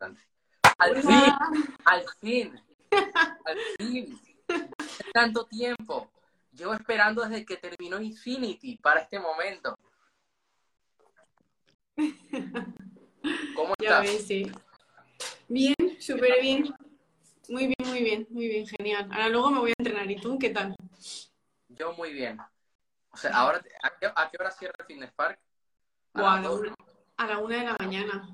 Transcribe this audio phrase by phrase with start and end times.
[0.00, 1.32] Al fin,
[1.84, 2.60] al fin,
[3.44, 4.20] al fin.
[5.12, 6.10] Tanto tiempo.
[6.52, 9.76] Llevo esperando desde que terminó Infinity para este momento.
[13.54, 14.02] ¿Cómo Ya estás?
[14.02, 14.52] ves, sí.
[15.48, 16.74] Bien, súper bien.
[17.48, 19.08] Muy bien, muy bien, muy bien, genial.
[19.10, 20.10] Ahora luego me voy a entrenar.
[20.10, 20.76] ¿Y tú qué tal?
[21.68, 22.38] Yo muy bien.
[23.10, 25.40] O sea, ahora, ¿a qué, a qué hora cierra el Fitness Park?
[26.14, 26.74] A la una,
[27.16, 28.28] a la una de la mañana.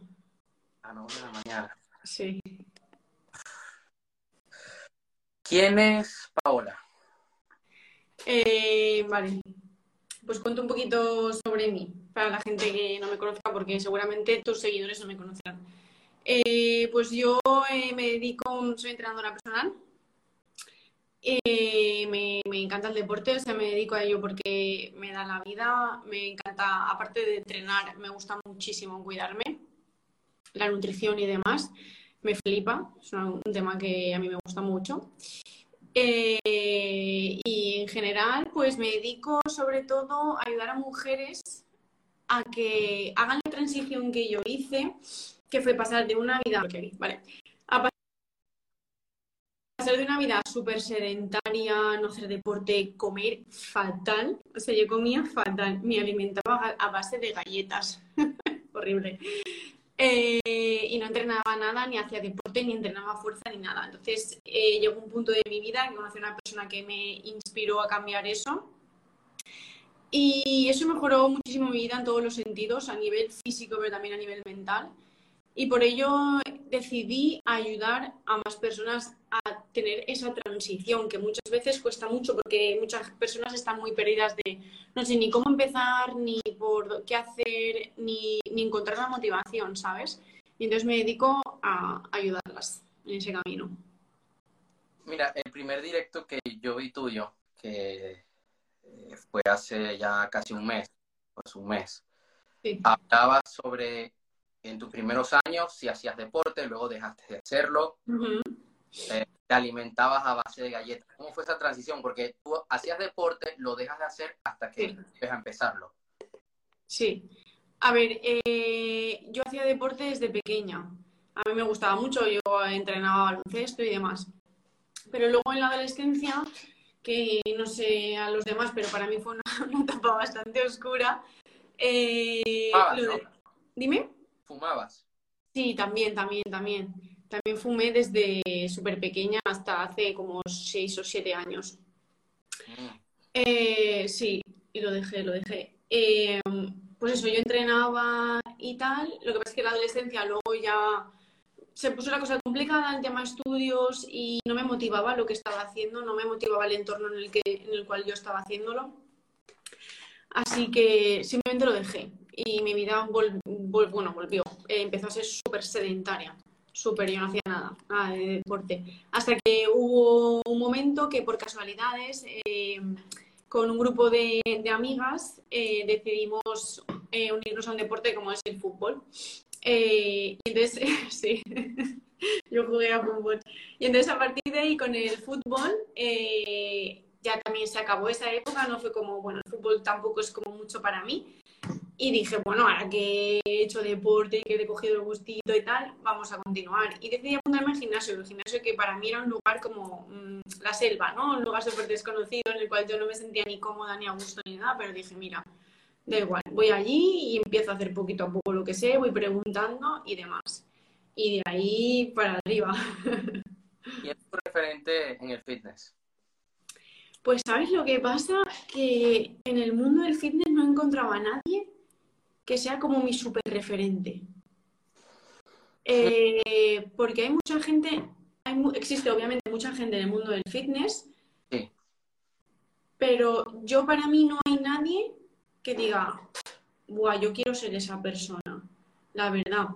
[0.84, 1.76] A las una de la mañana.
[2.02, 2.42] Sí.
[5.42, 6.78] ¿Quién es Paola?
[8.26, 9.40] Eh, vale.
[10.26, 14.42] Pues cuento un poquito sobre mí, para la gente que no me conozca, porque seguramente
[14.44, 15.58] tus seguidores no me conocerán.
[16.22, 19.72] Eh, pues yo eh, me dedico, soy entrenadora personal.
[21.22, 25.40] Me, me encanta el deporte, o sea, me dedico a ello porque me da la
[25.40, 29.60] vida, me encanta, aparte de entrenar, me gusta muchísimo cuidarme,
[30.54, 31.70] la nutrición y demás,
[32.22, 35.12] me flipa, es un tema que a mí me gusta mucho.
[35.94, 36.40] Eh,
[37.44, 41.64] y en general, pues me dedico sobre todo a ayudar a mujeres
[42.28, 44.94] a que hagan la transición que yo hice,
[45.50, 46.62] que fue pasar de una vida,
[46.98, 47.20] ¿vale?
[49.76, 54.38] Pasar de una vida súper sedentaria, no hacer deporte, comer fatal.
[54.56, 58.00] O sea, yo comía fatal, me alimentaba a base de galletas.
[58.72, 59.18] Horrible.
[59.98, 60.40] Eh,
[61.04, 63.84] no entrenaba nada, ni hacía deporte, ni entrenaba fuerza, ni nada.
[63.84, 67.16] Entonces eh, llegó un punto de mi vida que conocí a una persona que me
[67.16, 68.70] inspiró a cambiar eso.
[70.10, 74.14] Y eso mejoró muchísimo mi vida en todos los sentidos, a nivel físico, pero también
[74.14, 74.90] a nivel mental.
[75.56, 81.80] Y por ello decidí ayudar a más personas a tener esa transición, que muchas veces
[81.80, 84.60] cuesta mucho porque muchas personas están muy perdidas de
[84.94, 90.22] no sé ni cómo empezar, ni por qué hacer, ni, ni encontrar la motivación, ¿sabes?
[90.58, 93.70] Y entonces me dedico a ayudarlas en ese camino.
[95.04, 98.24] Mira, el primer directo que yo vi tuyo, que
[98.82, 100.90] eh, fue hace ya casi un mes,
[101.34, 102.04] pues un mes,
[102.62, 102.80] Sí.
[102.82, 104.14] hablabas sobre
[104.62, 107.98] en tus primeros años si hacías deporte, luego dejaste de hacerlo,
[109.10, 111.06] eh, te alimentabas a base de galletas.
[111.18, 112.00] ¿Cómo fue esa transición?
[112.00, 114.94] Porque tú hacías deporte, lo dejas de hacer hasta que Sí.
[114.94, 115.92] vuelves a empezarlo.
[116.86, 117.28] Sí.
[117.86, 120.78] A ver, eh, yo hacía deporte desde pequeña.
[121.34, 124.26] A mí me gustaba mucho, yo entrenaba baloncesto y demás.
[125.10, 126.42] Pero luego en la adolescencia,
[127.02, 131.22] que no sé a los demás, pero para mí fue una, una etapa bastante oscura.
[131.76, 133.30] eh, Fumabas, lo de- ¿no?
[133.76, 134.08] Dime.
[134.44, 135.06] ¿Fumabas?
[135.54, 136.94] Sí, también, también, también.
[137.28, 141.78] También fumé desde súper pequeña hasta hace como seis o siete años.
[142.68, 142.88] Mm.
[143.34, 144.40] Eh, sí,
[144.72, 145.76] y lo dejé, lo dejé.
[145.90, 146.40] Eh,
[147.04, 149.12] pues eso, yo entrenaba y tal.
[149.22, 151.04] Lo que pasa es que la adolescencia luego ya
[151.74, 155.60] se puso la cosa complicada, el tema estudios, y no me motivaba lo que estaba
[155.60, 158.94] haciendo, no me motivaba el entorno en el que, en el cual yo estaba haciéndolo.
[160.30, 162.10] Así que simplemente lo dejé.
[162.34, 164.42] Y mi vida volvió.
[164.66, 166.34] Eh, empezó a ser súper sedentaria.
[166.72, 168.82] Súper, yo no hacía nada, nada de deporte.
[169.12, 172.80] Hasta que hubo un momento que por casualidades, eh,
[173.54, 178.58] con un grupo de, amigas, eh, decidimos eh, unirnos a un deporte como es el
[178.58, 179.00] fútbol.
[179.62, 181.40] Eh, y entonces, sí,
[182.50, 183.38] yo jugué a fútbol.
[183.78, 185.72] Y entonces a partir de ahí con el fútbol
[187.22, 190.56] ya también se acabó esa época, no fue como, bueno, el fútbol tampoco es como
[190.56, 191.36] mucho para mí.
[191.96, 195.62] Y dije, bueno, ahora que he hecho deporte y que he cogido el gustito y
[195.62, 196.94] tal, vamos a continuar.
[197.00, 200.40] Y decidí apuntarme al gimnasio, el gimnasio que para mí era un lugar como mm,
[200.60, 201.38] la selva, ¿no?
[201.38, 204.12] Un lugar súper desconocido en el cual yo no me sentía ni cómoda ni a
[204.12, 205.44] gusto ni nada, pero dije, mira,
[206.04, 209.12] da igual, voy allí y empiezo a hacer poquito a poco lo que sé, voy
[209.12, 210.66] preguntando y demás.
[211.14, 212.74] Y de ahí para arriba.
[214.00, 215.94] ¿Quién es tu referente en el fitness?
[217.24, 218.42] Pues ¿sabes lo que pasa?
[218.70, 221.66] Que en el mundo del fitness no encontraba a nadie
[222.44, 224.20] que sea como mi super referente.
[225.86, 228.04] Eh, porque hay mucha gente,
[228.44, 231.08] hay existe obviamente mucha gente en el mundo del fitness,
[231.50, 231.70] Sí.
[232.98, 235.12] pero yo para mí no hay nadie
[235.62, 236.20] que diga,
[236.88, 238.62] Buah, yo quiero ser esa persona,
[239.14, 239.68] la verdad.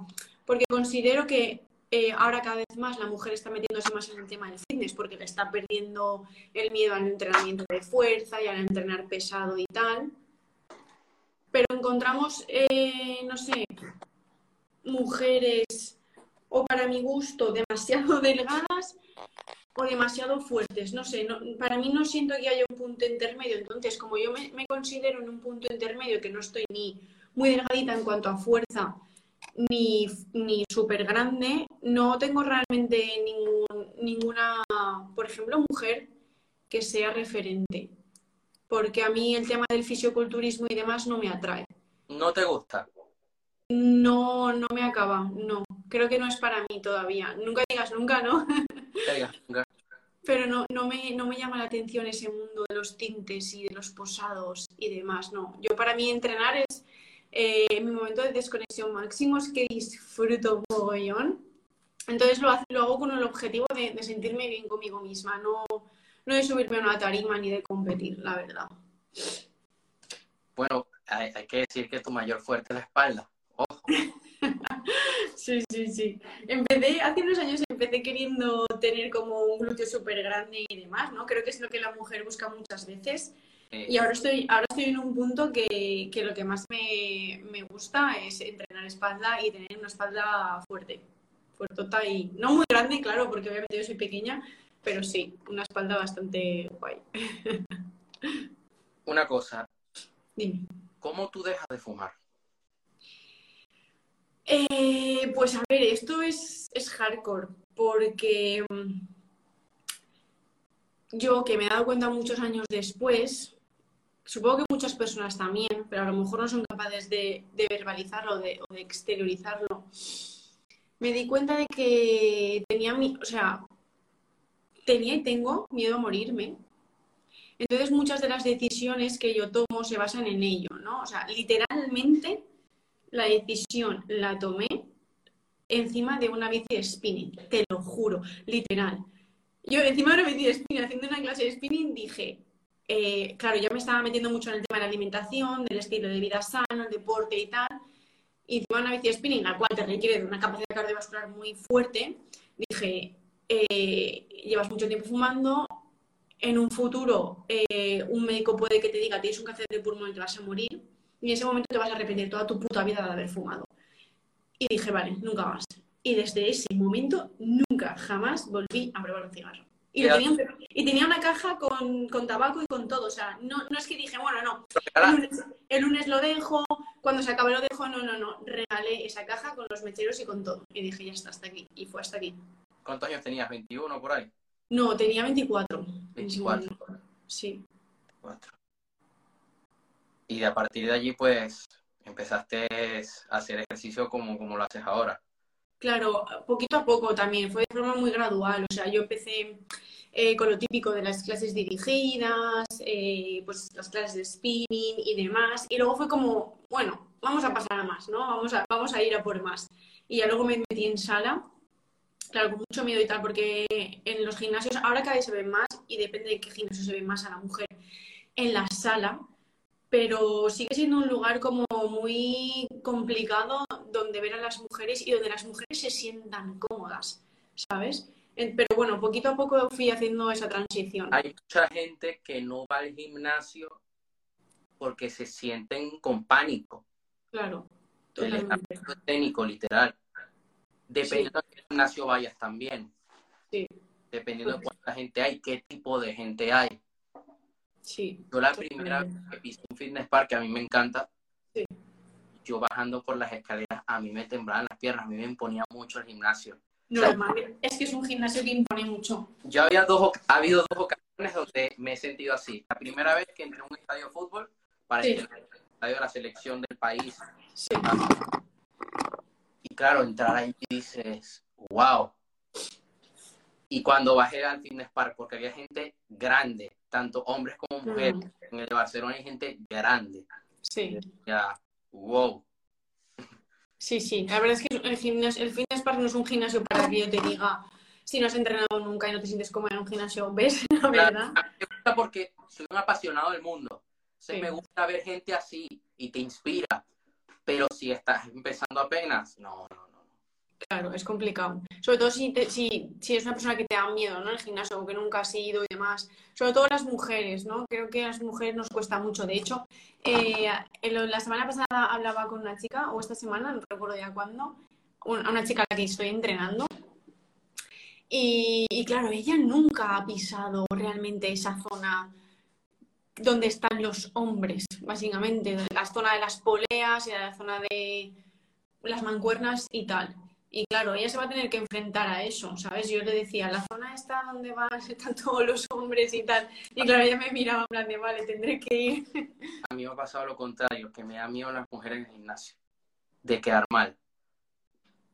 [0.44, 4.26] Porque considero que eh, ahora cada vez más la mujer está metiéndose más en el
[4.26, 8.58] tema del fitness porque le está perdiendo el miedo al entrenamiento de fuerza y al
[8.58, 10.10] entrenar pesado y tal.
[11.50, 13.64] Pero encontramos, eh, no sé,
[14.84, 15.98] mujeres
[16.50, 18.96] o para mi gusto demasiado delgadas
[19.74, 20.92] o demasiado fuertes.
[20.92, 21.26] No sé,
[21.58, 23.56] para mí no siento que haya un punto intermedio.
[23.56, 27.00] Entonces, como yo me considero en un punto intermedio que no estoy ni
[27.34, 28.96] muy delgadita en cuanto a fuerza,
[29.54, 31.66] ni, ni súper grande.
[31.82, 34.62] No tengo realmente ningún, ninguna,
[35.14, 36.08] por ejemplo, mujer
[36.68, 37.90] que sea referente.
[38.68, 41.64] Porque a mí el tema del fisioculturismo y demás no me atrae.
[42.08, 42.88] ¿No te gusta?
[43.70, 45.64] No, no me acaba, no.
[45.88, 47.34] Creo que no es para mí todavía.
[47.34, 48.46] Nunca digas nunca, ¿no?
[49.48, 49.64] nunca.
[50.24, 53.64] Pero no, no, me, no me llama la atención ese mundo de los tintes y
[53.64, 55.58] de los posados y demás, no.
[55.60, 56.84] Yo para mí entrenar es
[57.30, 61.44] eh, mi momento de desconexión máximo, es que disfruto mogollón.
[62.06, 65.64] Entonces lo, lo hago con el objetivo de, de, sentirme bien conmigo misma, no,
[66.24, 68.68] no de subirme a una tarima ni de competir, la verdad.
[70.56, 73.30] Bueno, hay, hay que decir que tu mayor fuerte es la espalda.
[73.56, 73.82] Ojo.
[75.34, 76.20] Sí, sí, sí.
[76.46, 81.26] Empecé, hace unos años empecé queriendo tener como un glúteo súper grande y demás, ¿no?
[81.26, 83.34] Creo que es lo que la mujer busca muchas veces.
[83.70, 87.62] Y ahora estoy, ahora estoy en un punto que, que lo que más me, me,
[87.62, 91.00] gusta es entrenar espalda y tener una espalda fuerte.
[91.52, 94.42] Fuertota y no muy grande, claro, porque obviamente yo soy pequeña,
[94.82, 96.96] pero sí, una espalda bastante guay.
[99.04, 99.66] Una cosa.
[100.36, 100.66] Dime.
[101.00, 102.12] ¿Cómo tú dejas de fumar?
[104.44, 109.00] Eh, pues a ver, esto es, es hardcore, porque mm,
[111.12, 113.57] yo que me he dado cuenta muchos años después,
[114.28, 118.60] supongo que muchas personas también, pero a lo mejor no son capaces de, verbalizarlo de,
[118.68, 119.86] o de exteriorizarlo,
[120.98, 123.64] me di cuenta de que tenía mi, o sea,
[124.84, 126.56] tenía y tengo miedo a morirme.
[127.58, 131.00] Entonces muchas de las decisiones que yo tomo se basan en ello, ¿no?
[131.02, 132.44] O sea, literalmente
[133.10, 134.68] la decisión la tomé
[135.68, 138.98] encima de una bici de spinning, te lo juro, literal.
[139.64, 142.44] Yo encima de una bici de spinning, haciendo una clase de spinning, dije,
[142.88, 146.08] eh, claro, ya me estaba metiendo mucho en el tema de la alimentación, del estilo
[146.08, 147.68] de vida sano, el deporte y tal.
[148.46, 152.16] Y encima una bici spinning, la cual te requiere de una capacidad cardiovascular muy fuerte,
[152.56, 153.14] dije,
[153.48, 155.68] eh, llevas mucho tiempo fumando,
[156.40, 160.10] en un futuro eh, un médico puede que te diga, tienes un cáncer de pulmón
[160.10, 160.80] y te vas a morir
[161.20, 163.64] y en ese momento te vas a arrepentir toda tu puta vida de haber fumado.
[164.58, 165.64] Y dije, vale, nunca más.
[166.02, 169.67] Y desde ese momento, nunca, jamás volví a probar un cigarro.
[169.92, 170.30] Y, tenía,
[170.68, 173.06] y tenía, una caja con, con, tabaco y con todo.
[173.06, 176.64] O sea, no, no es que dije, bueno, no, el lunes, el lunes, lo dejo,
[177.00, 177.88] cuando se acabe lo dejo.
[177.88, 178.40] No, no, no.
[178.44, 180.64] Regalé esa caja con los mecheros y con todo.
[180.72, 181.66] Y dije, ya está, hasta aquí.
[181.74, 182.34] Y fue hasta aquí.
[182.84, 183.48] ¿Cuántos años tenías?
[183.48, 184.30] ¿21 por ahí?
[184.70, 185.84] No, tenía 24.
[186.14, 186.76] 24.
[187.26, 187.64] Sí.
[188.22, 188.52] 24.
[190.28, 191.64] Y a partir de allí, pues,
[192.04, 192.66] empezaste
[193.30, 195.20] a hacer ejercicio como, como lo haces ahora.
[195.78, 198.66] Claro, poquito a poco también, fue de forma muy gradual.
[198.68, 199.58] O sea, yo empecé
[200.12, 205.14] eh, con lo típico de las clases dirigidas, eh, pues las clases de spinning y
[205.22, 205.66] demás.
[205.68, 208.18] Y luego fue como, bueno, vamos a pasar a más, ¿no?
[208.18, 209.68] Vamos a, vamos a ir a por más.
[210.08, 211.44] Y ya luego me metí en sala,
[212.32, 213.66] claro, con mucho miedo y tal, porque
[214.04, 216.92] en los gimnasios ahora cada vez se ven más y depende de qué gimnasio se
[216.92, 217.68] ve más a la mujer.
[218.34, 219.20] En la sala
[219.90, 225.30] pero sigue siendo un lugar como muy complicado donde ver a las mujeres y donde
[225.30, 227.24] las mujeres se sientan cómodas,
[227.54, 228.10] ¿sabes?
[228.34, 231.08] Pero bueno, poquito a poco fui haciendo esa transición.
[231.12, 233.80] Hay mucha gente que no va al gimnasio
[234.78, 236.86] porque se sienten con pánico.
[237.30, 237.68] Claro.
[238.14, 238.48] El
[239.04, 239.94] técnico, literal.
[240.88, 241.46] Dependiendo sí.
[241.48, 242.92] de qué gimnasio vayas también.
[243.50, 243.66] Sí.
[244.10, 246.80] Dependiendo de cuánta gente hay, qué tipo de gente hay.
[247.88, 248.22] Sí.
[248.30, 251.08] Yo la primera vez que pisé un fitness park, que a mí me encanta,
[251.54, 251.64] sí.
[252.44, 255.64] yo bajando por las escaleras, a mí me temblaban las piernas, a mí me imponía
[255.70, 256.58] mucho el gimnasio.
[256.90, 259.30] Normal, o sea, es que es un gimnasio que impone mucho.
[259.44, 262.64] Yo había dos, ha habido dos ocasiones donde me he sentido así.
[262.68, 264.50] La primera vez que entré a un estadio de fútbol,
[264.86, 265.12] para sí.
[265.12, 267.18] el estadio de la selección del país.
[267.54, 267.74] Sí.
[269.62, 272.12] Y claro, entrar ahí y dices, wow.
[273.70, 278.16] Y cuando bajé al fitness park, porque había gente grande, tanto hombres como mujeres.
[278.16, 278.30] Mm.
[278.52, 280.26] En el de Barcelona hay gente grande.
[280.60, 280.98] Sí.
[281.26, 281.58] Ya,
[281.92, 282.44] wow.
[283.78, 284.26] Sí, sí.
[284.28, 287.00] La verdad es que el, gimnasio, el fitness park no es un gimnasio para que
[287.00, 287.64] yo te diga
[288.04, 290.32] si no has entrenado nunca y no te sientes cómodo en un gimnasio.
[290.32, 290.66] ¿Ves?
[290.82, 291.32] La verdad.
[291.32, 293.84] Claro, me gusta porque soy un apasionado del mundo.
[294.18, 294.40] Sí.
[294.40, 296.84] Me gusta ver gente así y te inspira.
[297.44, 299.87] Pero si estás empezando apenas, no, no.
[300.66, 301.62] Claro, es complicado.
[301.80, 304.30] Sobre todo si, te, si, si eres una persona que te da miedo, ¿no?
[304.30, 306.10] El gimnasio, que nunca has ido y demás.
[306.34, 307.64] Sobre todo las mujeres, ¿no?
[307.68, 309.24] Creo que a las mujeres nos cuesta mucho.
[309.24, 309.66] De hecho,
[310.04, 310.50] eh,
[310.82, 314.56] la semana pasada hablaba con una chica, o esta semana, no recuerdo ya cuándo,
[315.04, 316.66] una, una chica a la que estoy entrenando.
[318.08, 322.12] Y, y, claro, ella nunca ha pisado realmente esa zona
[323.16, 325.56] donde están los hombres, básicamente.
[325.72, 328.12] La zona de las poleas y la zona de
[328.82, 330.14] las mancuernas y tal.
[330.50, 332.88] Y claro, ella se va a tener que enfrentar a eso, ¿sabes?
[332.88, 336.48] Yo le decía, la zona está donde van están todos los hombres y tal.
[336.74, 339.06] Y claro, ella me miraba en plan de, vale, tendré que ir.
[339.70, 342.10] A mí me ha pasado lo contrario, que me da miedo las mujeres en el
[342.12, 342.56] gimnasio,
[343.22, 343.96] de quedar mal.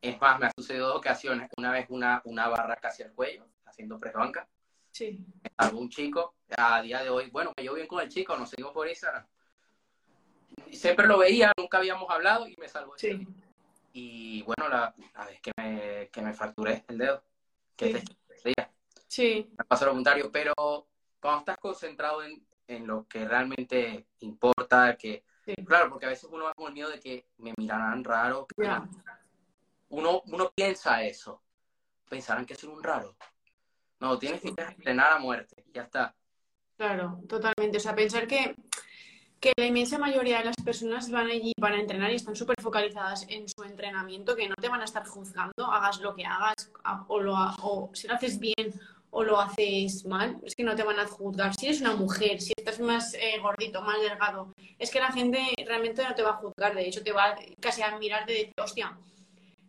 [0.01, 1.49] Es más, me ha sucedido dos ocasiones.
[1.57, 4.47] Una vez una, una barra casi al cuello, haciendo press banca.
[4.91, 5.25] Sí.
[5.57, 8.71] Algún chico, a día de hoy, bueno, me llevo bien con el chico, nos seguimos
[8.71, 9.25] por Instagram.
[10.71, 12.93] Siempre lo veía, nunca habíamos hablado y me salvó.
[12.97, 13.27] Sí.
[13.97, 17.23] Y bueno, la, la vez que me, que me fracturé el dedo,
[17.77, 18.03] que Sí.
[18.43, 18.69] te día,
[19.07, 20.53] Sí, me pasó lo contrario, pero
[21.21, 25.53] cuando estás concentrado en, en lo que realmente importa, que, Sí.
[25.65, 28.67] claro, porque a veces uno va con el miedo de que me mirarán raro, que
[29.89, 31.41] uno, uno piensa eso,
[32.09, 33.15] pensarán que soy un raro.
[34.01, 36.13] No, tienes que entrenar a muerte, ya está.
[36.75, 37.77] Claro, totalmente.
[37.77, 38.57] O sea, pensar que,
[39.45, 43.27] que la inmensa mayoría de las personas van allí para entrenar y están súper focalizadas
[43.29, 46.71] en su entrenamiento, que no te van a estar juzgando, hagas lo que hagas,
[47.07, 48.73] o, lo, o si lo haces bien
[49.11, 51.53] o lo haces mal, es que no te van a juzgar.
[51.53, 55.39] Si eres una mujer, si estás más eh, gordito, más delgado, es que la gente
[55.63, 58.53] realmente no te va a juzgar, de hecho te va casi a mirar de decir,
[58.59, 58.97] hostia,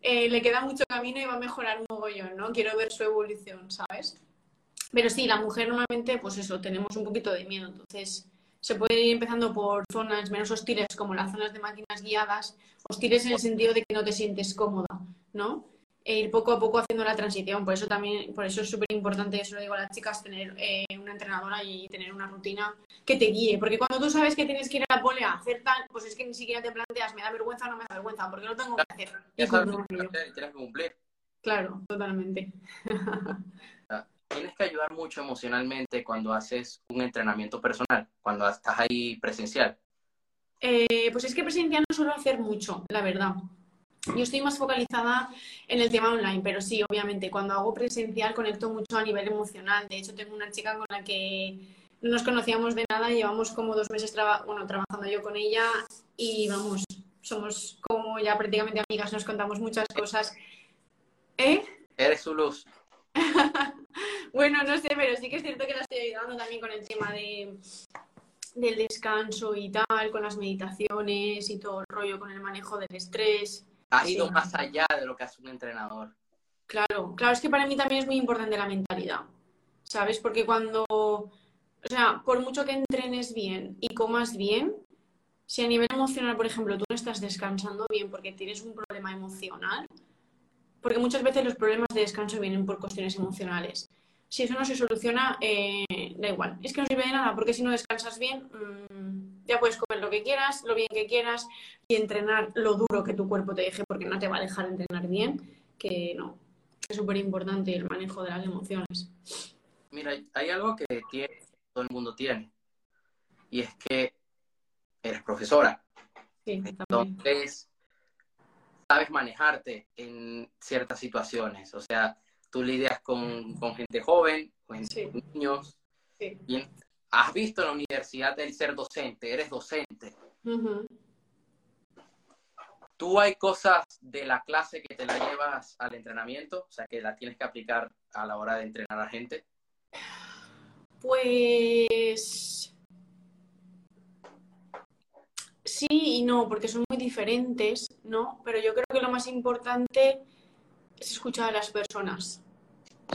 [0.01, 2.51] eh, le queda mucho camino y va a mejorar un mogollón, ¿no?
[2.51, 4.19] Quiero ver su evolución, ¿sabes?
[4.91, 7.67] Pero sí, la mujer normalmente, pues eso, tenemos un poquito de miedo.
[7.67, 8.27] Entonces,
[8.67, 12.57] se puede ir empezando por zonas menos hostiles, como las zonas de máquinas guiadas,
[12.89, 14.99] hostiles en el sentido de que no te sientes cómoda,
[15.31, 15.69] ¿no?
[16.03, 17.63] E ir poco a poco haciendo la transición.
[17.63, 20.53] Por eso también, por eso es súper importante, eso lo digo a las chicas, tener
[20.57, 23.57] eh, una entrenadora y tener una rutina que te guíe.
[23.57, 26.03] Porque cuando tú sabes que tienes que ir a la pole a hacer tal, pues
[26.03, 28.29] es que ni siquiera te planteas, ¿me da vergüenza o no me da vergüenza?
[28.29, 29.09] Porque lo tengo que hacer.
[29.37, 30.93] Ya Y sabes que tienes cumplir.
[31.41, 32.51] Claro, totalmente.
[34.27, 39.77] Tienes que ayudar mucho emocionalmente cuando haces un entrenamiento personal, cuando estás ahí presencial.
[40.59, 43.35] Eh, pues es que presencial no suelo hacer mucho, la verdad.
[44.15, 45.29] Yo estoy más focalizada
[45.67, 49.87] en el tema online, pero sí, obviamente, cuando hago presencial conecto mucho a nivel emocional.
[49.87, 51.59] De hecho, tengo una chica con la que
[52.01, 55.65] no nos conocíamos de nada, llevamos como dos meses traba- bueno, trabajando yo con ella
[56.15, 56.83] y vamos,
[57.21, 60.35] somos como ya prácticamente amigas, nos contamos muchas cosas.
[61.37, 61.63] ¿Eh?
[61.97, 62.65] Eres su luz.
[64.33, 66.85] Bueno, no sé, pero sí que es cierto que la estoy ayudando también con el
[66.87, 67.57] tema de,
[68.55, 72.89] del descanso y tal, con las meditaciones y todo el rollo, con el manejo del
[72.93, 73.65] estrés.
[73.89, 74.33] Has ido Sí.
[74.33, 76.13] más allá de lo que hace un entrenador.
[76.67, 79.21] Claro, claro, es que para mí también es muy importante la mentalidad,
[79.83, 80.19] ¿sabes?
[80.19, 81.31] Porque cuando, o
[81.83, 84.75] sea, por mucho que entrenes bien y comas bien,
[85.45, 89.13] si a nivel emocional, por ejemplo, tú no estás descansando bien porque tienes un problema
[89.13, 89.87] emocional,
[90.87, 93.89] porque muchas veces los problemas de descanso vienen por cuestiones emocionales.
[94.29, 95.83] Si eso no se soluciona, eh,
[96.15, 96.57] da igual.
[96.63, 100.01] Es que no sirve de nada, porque si no descansas bien, mm, ya puedes comer
[100.01, 101.45] lo que quieras, lo bien que quieras
[101.89, 104.67] y entrenar lo duro que tu cuerpo te deje, porque no te va a dejar
[104.67, 105.41] entrenar bien,
[105.77, 106.37] que no.
[106.87, 109.11] Es súper importante el manejo de las emociones.
[109.91, 111.37] Mira, hay algo que tiene,
[111.73, 112.49] todo el mundo tiene,
[113.49, 114.13] y es que
[115.03, 115.83] eres profesora.
[116.45, 116.63] Sí.
[116.63, 117.66] Entonces,
[118.87, 121.73] sabes manejarte en ciertas situaciones.
[121.73, 122.17] O sea,
[122.49, 125.07] tú lidias con, con gente joven, con Sí.
[125.33, 125.77] niños.
[126.19, 126.37] Sí.
[126.47, 126.71] Y en-
[127.11, 130.15] has visto en la universidad el ser docente, eres docente.
[130.43, 130.85] Ujú.
[132.95, 136.65] ¿Tú hay cosas de la clase que te la llevas al entrenamiento?
[136.67, 139.45] O sea, que la tienes que aplicar a la hora de entrenar a gente.
[140.99, 142.75] Pues
[145.67, 148.41] sí y no, porque son muy diferentes, ¿no?
[148.43, 150.21] Pero yo creo que lo más importante
[150.97, 152.41] es escuchar a las personas,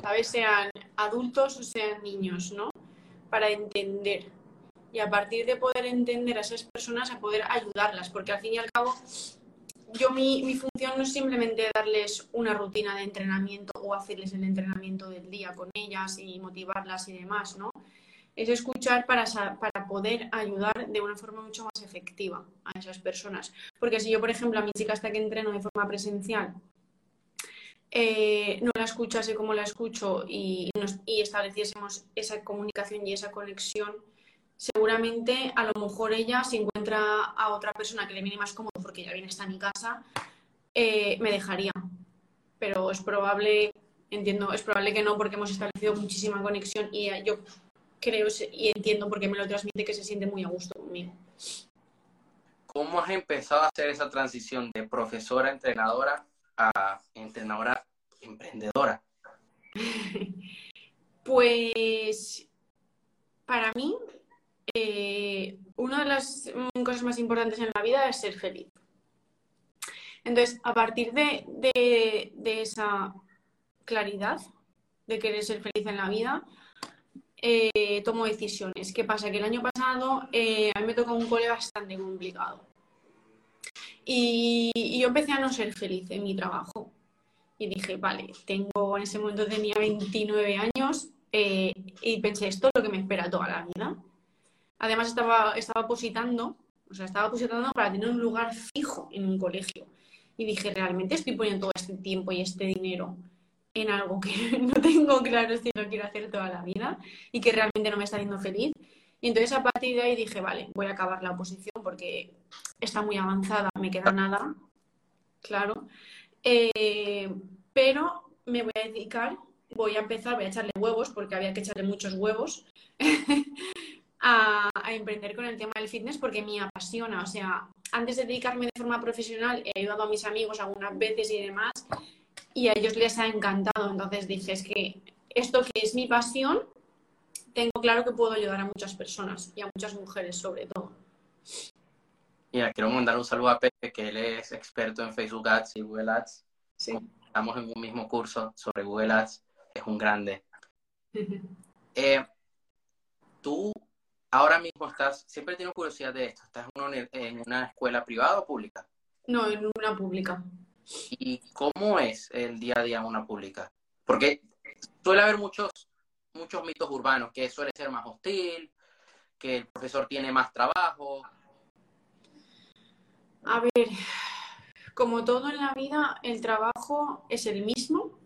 [0.01, 0.29] ¿sabes?
[0.29, 2.71] Sean adultos o sean niños, ¿no?
[3.31, 4.27] Para entender.
[4.93, 8.55] Y a partir de poder entender a esas personas, a poder ayudarlas, porque al fin
[8.55, 8.95] y al cabo,
[9.95, 14.45] yo mi, mi función no es simplemente darles una rutina de entrenamiento o hacerles el
[14.45, 17.72] entrenamiento del día con ellas y motivarlas y demás, ¿no?
[18.35, 19.25] Es escuchar para,
[19.61, 23.53] para poder ayudar de una forma mucho más efectiva a esas personas.
[23.79, 26.55] Porque si yo, por ejemplo, a mi chica hasta que entreno de forma presencial,
[27.91, 30.71] eh, no la escuchase como la escucho y,
[31.07, 33.97] estableciésemos esa comunicación y esa conexión,
[34.57, 38.73] seguramente a lo mejor ella si encuentra a otra persona que le viene más cómodo
[38.81, 40.03] porque ya viene hasta mi casa,
[40.75, 41.73] eh, me dejaría.
[42.59, 43.75] Pero es probable,
[44.11, 47.41] entiendo, es probable que no porque hemos establecido muchísima conexión y yo
[48.03, 51.13] creo y entiendo porque me lo transmite que se siente muy a gusto conmigo.
[52.67, 57.83] ¿Cómo has empezado a hacer esa transición de profesora entrenadora a entrenadora
[58.21, 59.03] emprendedora?
[61.25, 62.49] Pues
[63.47, 63.97] para mí,
[64.75, 66.53] eh, una de las
[66.85, 68.67] cosas más importantes en la vida es ser feliz.
[70.25, 73.15] Entonces, a partir de, de, de esa
[73.85, 74.41] claridad
[75.07, 76.45] de querer ser feliz en la vida,
[77.43, 78.93] eh, tomo decisiones.
[78.93, 79.31] ¿Qué pasa?
[79.31, 82.65] Que el año pasado eh, a mí me tocó un cole bastante complicado.
[84.05, 86.93] Y, yo empecé a no ser feliz en mi trabajo.
[87.59, 92.73] Y dije, vale, tengo, en ese momento tenía 29 años eh, y pensé, esto es
[92.75, 93.97] lo que me espera toda la vida.
[94.79, 96.57] Además estaba, estaba positando,
[96.91, 99.87] o sea, estaba positando para tener un lugar fijo en un colegio.
[100.37, 103.17] Y dije, realmente estoy poniendo todo este tiempo y este dinero
[103.75, 106.99] en algo que no tengo claro si lo quiero hacer toda la vida
[107.31, 108.73] y que realmente no me está haciendo feliz.
[109.21, 112.35] Y entonces a partir de ahí dije, vale, voy a acabar la oposición porque
[112.81, 114.55] está muy avanzada, me queda nada,
[115.41, 115.87] claro.
[116.43, 117.33] Eh,
[117.73, 119.37] pero me voy a dedicar,
[119.77, 122.67] voy a empezar, voy a echarle huevos porque había que echarle muchos huevos
[124.21, 127.23] a, a, emprender con el tema del fitness porque me apasiona.
[127.23, 131.31] O sea, antes de dedicarme de forma profesional he ayudado a mis amigos algunas veces
[131.31, 131.71] y demás
[132.55, 133.91] y a ellos les ha encantado.
[133.91, 136.63] Entonces dije, es que esto que es mi pasión,
[137.55, 140.93] tengo claro que puedo ayudar a muchas personas y a muchas mujeres sobre todo.
[142.53, 145.81] Mira, quiero mandar un saludo a Pepe, que él es experto en Facebook Ads y
[145.81, 146.45] Google Ads.
[146.77, 146.99] Sí.
[147.27, 149.43] Estamos en un mismo curso sobre Google Ads,
[149.75, 150.45] es un grande.
[151.95, 152.27] eh,
[153.41, 153.73] tú
[154.31, 158.41] ahora mismo estás, siempre tengo curiosidad de esto, ¿estás en una, en una escuela privada
[158.41, 158.87] o pública?
[159.27, 160.43] No, en una pública.
[161.11, 163.71] ¿Y cómo es el día a día una pública?
[164.05, 164.43] Porque
[165.03, 165.71] suele haber muchos,
[166.35, 168.73] muchos mitos urbanos, que suele ser más hostil,
[169.39, 171.23] que el profesor tiene más trabajo.
[173.45, 173.89] A ver,
[174.95, 178.19] como todo en la vida, el trabajo es el mismo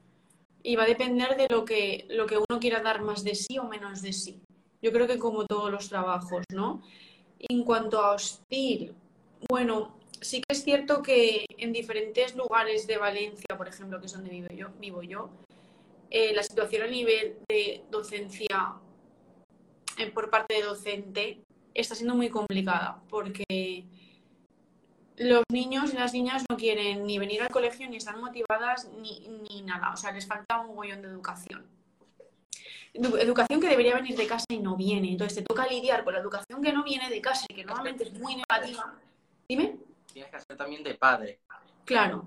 [0.63, 3.59] y va a depender de lo que, lo que uno quiera dar más de sí
[3.59, 4.43] o menos de sí.
[4.83, 6.83] Yo creo que como todos los trabajos, ¿no?
[7.39, 8.95] En cuanto a hostil,
[9.49, 14.13] bueno, sí que es cierto que en diferentes lugares de Valencia, por ejemplo, que es
[14.13, 15.31] donde vivo yo, vivo yo
[16.11, 18.75] eh, la situación a nivel de docencia
[19.99, 21.43] eh, por parte de docente
[21.75, 23.85] está siendo muy complicada porque
[25.17, 29.27] los niños y las niñas no quieren ni venir al colegio, ni están motivadas, ni,
[29.49, 29.93] ni nada.
[29.93, 31.67] O sea, les falta un mogollón de educación.
[32.93, 35.11] Educación que debería venir de casa y no viene.
[35.13, 38.05] Entonces te toca lidiar con la educación que no viene de casa y que normalmente
[38.05, 38.95] es muy negativa.
[39.49, 39.77] Dime
[40.17, 41.41] tienes que hacer también de padre.
[41.85, 42.27] Claro.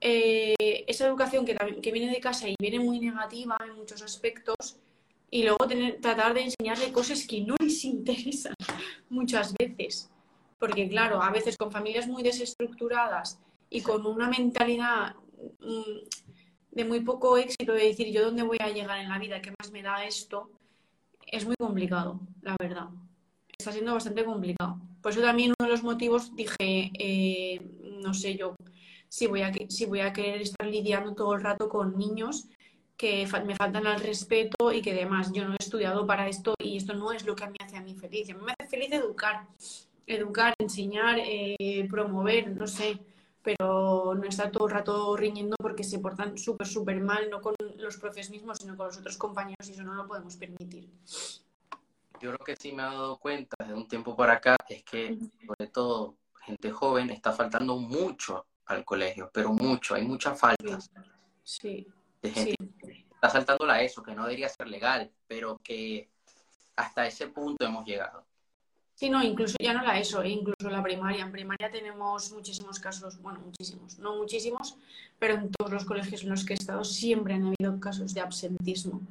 [0.00, 4.78] Eh, esa educación que, que, viene de casa y viene muy negativa en muchos aspectos
[5.28, 8.54] y luego tener, tratar de enseñarle cosas que no les interesan
[9.08, 10.08] muchas veces.
[10.60, 15.16] Porque claro, a veces con familias muy desestructuradas y con una mentalidad
[15.58, 16.06] mmm,
[16.70, 19.50] de muy poco éxito de decir yo dónde voy a llegar en la vida, qué
[19.58, 20.52] más me da esto,
[21.26, 22.86] es muy complicado, la verdad.
[23.58, 24.78] Está siendo bastante complicado.
[25.06, 27.60] Por eso también uno de los motivos dije, eh,
[28.02, 28.56] no sé yo,
[29.08, 32.48] si voy, a, si voy a querer estar lidiando todo el rato con niños
[32.96, 36.76] que me faltan al respeto y que además yo no he estudiado para esto y
[36.76, 38.28] esto no es lo que a mí hace a mí feliz.
[38.30, 39.46] A mí me hace feliz educar,
[40.08, 42.98] educar, enseñar, eh, promover, no sé,
[43.44, 47.54] pero no estar todo el rato riñendo porque se portan súper, súper mal, no con
[47.76, 50.88] los profes mismos, sino con los otros compañeros y eso no lo podemos permitir
[52.20, 55.18] yo lo que sí me he dado cuenta de un tiempo para acá es que,
[55.46, 60.90] sobre todo, gente joven está faltando mucho al colegio, pero mucho, hay muchas faltas.
[61.42, 61.86] Sí.
[62.22, 63.06] De gente sí.
[63.12, 66.08] está saltando la ESO, que no debería ser legal, pero que
[66.76, 68.24] hasta ese punto hemos llegado.
[68.94, 71.22] Sí, no, incluso ya no la ESO, incluso la primaria.
[71.22, 74.78] En primaria tenemos muchísimos casos, bueno, muchísimos, no muchísimos,
[75.18, 78.22] pero en todos los colegios en los que he estado siempre han habido casos de
[78.22, 79.02] absentismo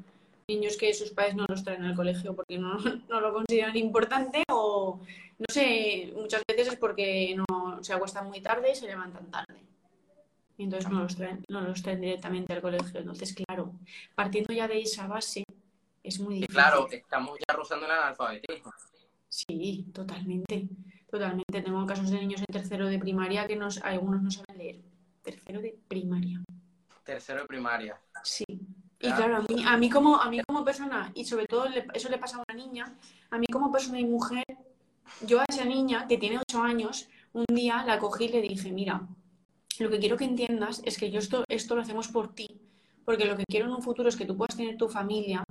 [0.49, 2.77] niños que sus padres no los traen al colegio porque no,
[3.09, 4.99] no, lo consideran importante o
[5.37, 9.59] no sé, muchas veces es porque no se acuestan muy tarde y se levantan tarde.
[10.57, 13.01] Y entonces no los traen, no los traen directamente al colegio.
[13.01, 13.73] Entonces, claro,
[14.15, 15.43] partiendo ya de esa base,
[16.01, 16.55] es muy difícil.
[16.55, 18.71] Claro, estamos ya rozando el analfabetismo.
[19.27, 20.69] Sí, totalmente.
[21.09, 21.61] Totalmente.
[21.61, 24.81] Tengo casos de niños en tercero de primaria que nos, algunos no saben leer.
[25.21, 26.41] Tercero de primaria.
[27.03, 27.99] Tercero de primaria.
[29.05, 32.09] Y claro, a mí, a mí, como, a mí como persona, y sobre todo eso
[32.09, 32.97] le pasa a una niña,
[33.29, 34.45] a mí como persona y mujer,
[35.21, 38.71] yo a esa niña que tiene ocho años, un día la cogí y le dije,
[38.71, 39.07] mira,
[39.79, 42.47] lo que quiero que entiendas es que yo esto, esto lo hacemos por ti,
[43.03, 45.43] porque lo que quiero en un futuro es que tú puedas tener tu familia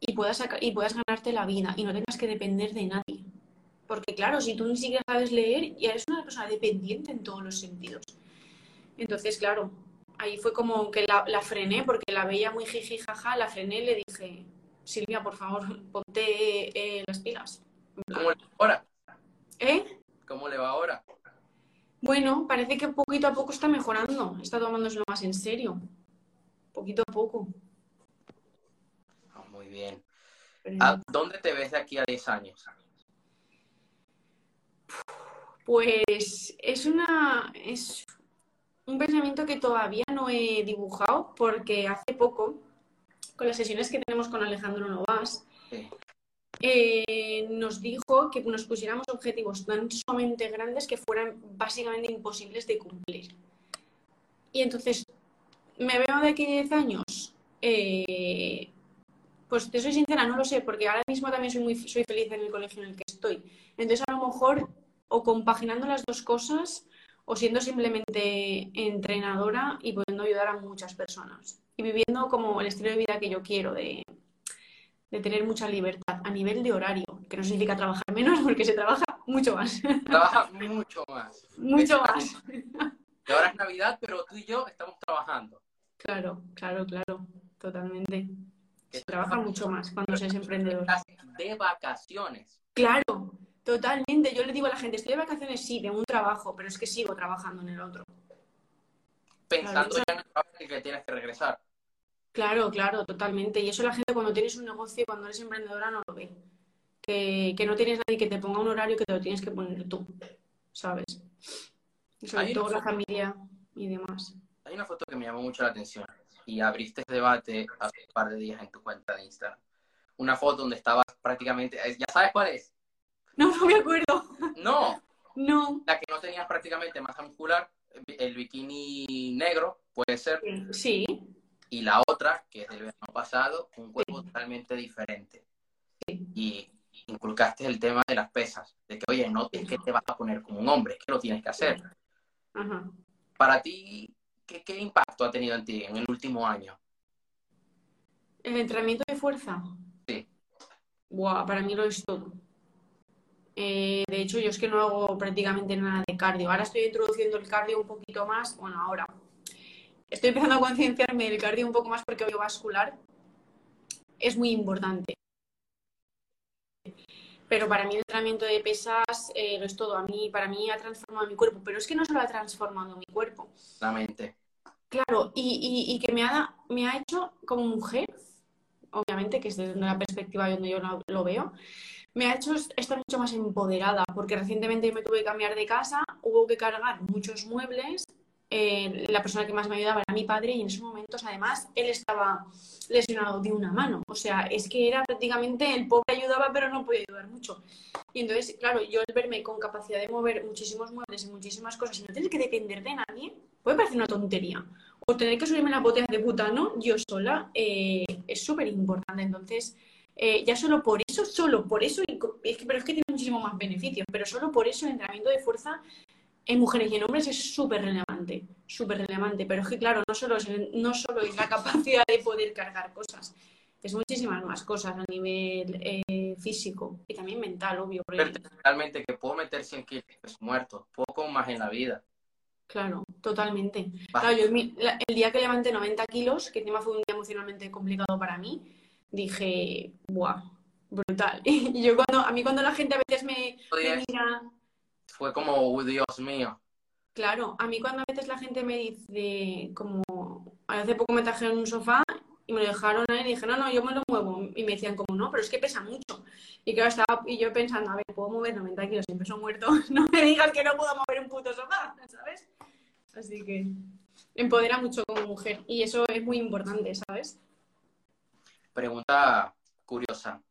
[0.00, 3.24] y puedas, y puedas ganarte la vida y no tengas que depender de nadie.
[3.86, 7.42] Porque claro, si tú ni siquiera sabes leer, ya eres una persona dependiente en todos
[7.42, 8.02] los sentidos.
[8.96, 9.70] Entonces, claro,
[10.18, 13.78] ahí fue como que la, la, frené porque la veía muy jiji jaja, la frené
[13.80, 14.46] y le dije,
[14.84, 17.62] Silvia, por favor, ponte eh, las pilas.
[17.94, 18.84] ¿Cómo le va ahora?
[19.58, 20.00] ¿Eh?
[20.26, 21.04] ¿Cómo le va ahora?
[22.00, 25.80] Bueno, parece que poquito a poco está mejorando, está tomándoselo más en serio.
[26.72, 27.48] Poquito a poco.
[29.34, 30.02] Ah, muy bien.
[30.62, 32.66] Pero- ¿A dónde te ves de aquí a 10 años?
[35.64, 38.06] Pues es una es
[38.86, 42.54] un pensamiento que todavía no he dibujado porque hace poco,
[43.36, 45.88] con las sesiones que tenemos con Alejandro Novas, Sí.
[46.60, 52.78] eh, nos dijo que nos pusiéramos objetivos tan sumamente grandes que fueran básicamente imposibles de
[52.78, 53.34] cumplir.
[54.52, 55.04] Y entonces,
[55.78, 57.34] ¿me veo de aquí a 10 años?
[57.60, 58.68] Eh,
[59.48, 62.30] pues te soy sincera, no lo sé, porque ahora mismo también soy muy soy feliz
[62.30, 63.42] en el colegio en el que estoy.
[63.76, 64.68] Entonces, a lo mejor,
[65.08, 66.86] o compaginando las dos cosas,
[67.24, 71.60] o siendo simplemente entrenadora y pudiendo ayudar a muchas personas.
[71.76, 74.02] Y viviendo como el estilo de vida que yo quiero, de,
[75.10, 78.74] de tener mucha libertad a nivel de horario, que no significa trabajar menos, porque se
[78.74, 79.80] trabaja mucho más.
[80.04, 81.46] Trabaja mucho más.
[81.56, 82.42] mucho más.
[83.26, 85.60] Y ahora es Navidad, pero tú y yo estamos trabajando.
[85.96, 87.26] Claro, claro, claro,
[87.58, 88.28] totalmente.
[88.90, 90.86] Se trabaja mucho más cuando se es emprendedor.
[91.38, 92.60] De vacaciones.
[92.74, 94.34] Claro, totalmente.
[94.34, 96.78] Yo le digo a la gente, estoy de vacaciones, sí, de un trabajo, pero es
[96.78, 98.04] que sigo trabajando en el otro.
[99.48, 101.60] Pensando ya en el trabajo que tienes que regresar.
[102.32, 103.60] Claro, claro, totalmente.
[103.60, 106.36] Y eso la gente cuando tienes un negocio cuando eres emprendedora no lo ve.
[107.00, 109.50] Que, que no tienes nadie que te ponga un horario que te lo tienes que
[109.50, 110.06] poner tú,
[110.72, 111.04] ¿sabes?
[112.20, 113.36] Y sobre todo la familia
[113.76, 114.34] y demás.
[114.64, 116.06] Hay una foto que me llamó mucho la atención
[116.46, 119.58] y abriste ese debate hace un par de días en tu cuenta de Instagram.
[120.16, 122.73] Una foto donde estabas prácticamente, ¿ya sabes cuál es?
[123.36, 124.24] No, no me acuerdo.
[124.56, 125.02] No,
[125.36, 125.82] No.
[125.86, 127.68] la que no tenías prácticamente masa muscular,
[128.06, 131.04] el bikini negro, puede ser, Sí,
[131.70, 135.44] y la otra, que es del verano pasado, un cuerpo totalmente diferente.
[136.06, 136.26] Sí.
[136.34, 136.70] Y
[137.08, 140.16] inculcaste el tema de las pesas, de que, oye, no es que te vas a
[140.16, 141.82] poner como un hombre, es que lo tienes que hacer.
[142.54, 142.90] ajá.
[143.36, 144.14] Para ti,
[144.46, 146.78] ¿qué, qué impacto ha tenido en ti en el último año?
[148.44, 149.62] ¿El entrenamiento de fuerza?
[150.06, 150.28] Sí.
[151.10, 152.32] Buah, para mí lo es todo.
[153.56, 156.50] Eh, de hecho, yo es que no hago prácticamente nada de cardio.
[156.50, 158.56] Ahora estoy introduciendo el cardio un poquito más.
[158.56, 159.06] Bueno, ahora
[160.10, 162.96] estoy empezando a concienciarme del cardio un poco más porque vascular
[164.18, 165.14] es muy importante.
[167.48, 169.96] Pero para mí el entrenamiento de pesas eh, lo es todo.
[169.96, 171.60] A mí, para mí ha transformado mi cuerpo.
[171.64, 173.48] Pero es que no solo ha transformado mi cuerpo.
[173.80, 174.36] La mente.
[174.88, 178.06] Claro, y, y- y que me ha, me ha hecho como mujer,
[178.92, 181.52] obviamente, que es desde la perspectiva donde yo lo, lo veo,
[182.14, 186.02] me ha hecho estar mucho más empoderada, porque recientemente me tuve que cambiar de casa,
[186.22, 188.04] hubo que cargar muchos muebles,
[188.50, 191.68] eh, la persona que más me ayudaba era mi padre y en esos momentos además
[191.74, 192.46] él estaba
[192.88, 196.84] lesionado de una mano, o sea, es que era prácticamente el pobre ayudaba pero no
[196.84, 197.64] podía ayudar mucho.
[198.12, 201.98] Y entonces, claro, yo el verme con capacidad de mover muchísimos muebles y muchísimas cosas
[201.98, 204.64] y no tener que depender de nadie, puede parecer una tontería.
[205.06, 209.22] O tener que subirme la botella de butano yo sola eh, es súper importante.
[209.22, 209.76] Entonces,
[210.16, 212.02] eh, ya solo por eso, solo por eso,
[212.42, 215.30] es que, pero es que tiene muchísimo más beneficios, pero solo por eso el entrenamiento
[215.30, 215.82] de fuerza
[216.46, 219.46] en mujeres y en hombres es súper relevante, súper relevante.
[219.46, 222.92] Pero es que, claro, no solo, es, no solo es la capacidad de poder cargar
[222.92, 223.34] cosas,
[223.82, 228.02] es muchísimas más cosas a nivel eh, físico y también mental, obvio.
[228.06, 232.02] porque- realmente que puedo meter 100 kilos peso muerto, poco más en la vida.
[232.66, 233.90] Claro, totalmente.
[234.10, 238.18] Claro, yo el día que levanté 90 kilos, que encima fue un día emocionalmente complicado
[238.18, 238.62] para mí,
[239.14, 240.42] dije, ¡buah!
[240.90, 241.40] Brutal.
[241.44, 243.58] Y yo cuando, a mí cuando la gente a veces me,
[244.08, 244.42] mira,
[245.06, 246.60] Fue como, "Uy, Dios mío.
[247.12, 250.02] claro, a mí cuando a veces la gente me dice, como,
[250.66, 252.02] hace poco me trajeron un sofá
[252.46, 254.42] y me lo dejaron ahí y dije, no, no, yo me lo muevo.
[254.54, 256.24] Y me decían, como, no, pero es que pesa mucho.
[256.64, 259.66] Y claro, estaba, y yo pensando, a ver, puedo mover 90 kilos sin peso muerto,
[259.90, 262.46] no me digas que no puedo mover un puto sofá, ¿sabes?
[263.14, 263.66] Así que
[264.34, 267.38] empodera mucho como mujer y eso es muy importante, ¿sabes?
[268.74, 269.54] Pregunta
[269.86, 270.42] curiosa.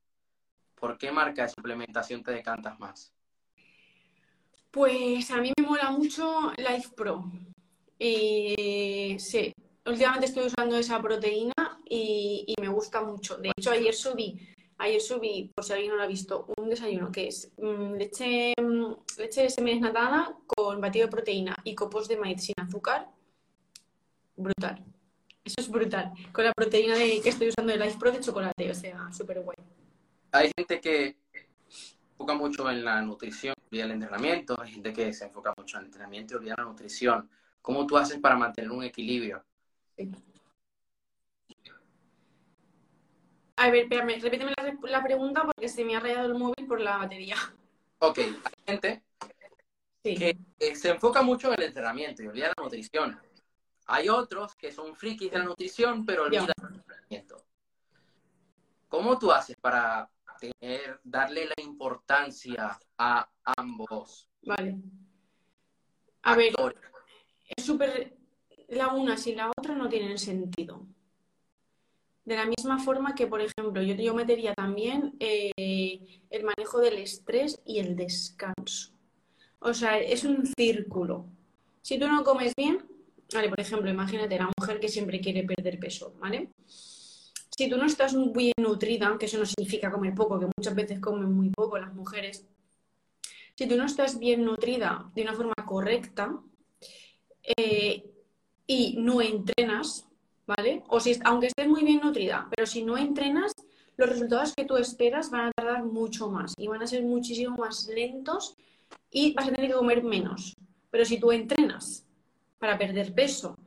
[0.76, 3.14] ¿Por qué marca de suplementación te decantas más?
[4.72, 7.26] Pues a mí me mola mucho Life Pro.
[8.00, 9.54] Y sí,
[9.86, 11.54] últimamente estoy usando esa proteína
[11.88, 13.38] y, me gusta mucho.
[13.38, 14.40] De hecho, ayer subí,
[14.78, 18.54] ayer subí, por si alguien no lo ha visto, un desayuno que es mm, leche,
[18.60, 23.10] mm, leche semidesnatada con batido de proteína y copos de maíz sin azúcar.
[24.36, 24.93] Brutal.
[25.44, 26.14] Eso es brutal.
[26.32, 29.42] Con la proteína de, que estoy usando de Life Pro de chocolate, o sea, súper
[29.42, 29.58] guay.
[30.32, 31.18] Hay gente que
[31.68, 34.60] se enfoca mucho en la nutrición, olvida el entrenamiento.
[34.60, 37.30] Hay gente que se enfoca mucho en el entrenamiento y olvida la nutrición.
[37.62, 39.44] ¿Cómo tú haces para mantener un equilibrio?
[43.56, 46.80] A ver, espérame, repíteme la, la pregunta porque se me ha rayado el móvil por
[46.80, 47.38] la batería.
[48.00, 48.34] Ok, hay
[48.66, 49.04] gente
[50.04, 50.38] que,
[50.76, 53.20] se enfoca mucho en el entrenamiento y olvida la nutrición.
[53.86, 57.46] Hay otros que son frikis de la nutrición, pero olvidan el entrenamiento.
[58.88, 64.30] ¿Cómo tú haces para tener, darle la importancia a ambos?
[64.42, 64.78] Vale.
[66.24, 66.54] A ver,
[67.56, 68.16] es súper.
[68.70, 70.86] La una sin la otra no tienen sentido.
[72.26, 76.98] De la misma forma que, por ejemplo, yo, yo metería también eh, el manejo del
[76.98, 78.94] estrés y el descanso.
[79.60, 81.26] O sea, es un círculo.
[81.82, 82.88] Si tú no comes bien,
[83.34, 86.50] vale, por ejemplo, imagínate la mujer que siempre quiere perder peso, ¿vale?
[87.56, 91.00] Si tú no estás bien nutrida, que eso no significa comer poco, que muchas veces
[91.00, 92.46] comen muy poco las mujeres,
[93.56, 96.40] si tú no estás bien nutrida de una forma correcta
[97.58, 98.04] eh,
[98.66, 100.08] y no entrenas,
[100.48, 100.84] ¿vale?
[100.88, 103.54] O si, aunque estés muy bien nutrida, pero si no entrenas,
[103.98, 107.56] los resultados que tú esperas van a tardar mucho más y van a ser muchísimo
[107.58, 108.56] más lentos
[109.12, 110.56] y vas a tener que comer menos.
[110.90, 112.04] Pero si tú entrenas
[112.64, 113.58] para perder peso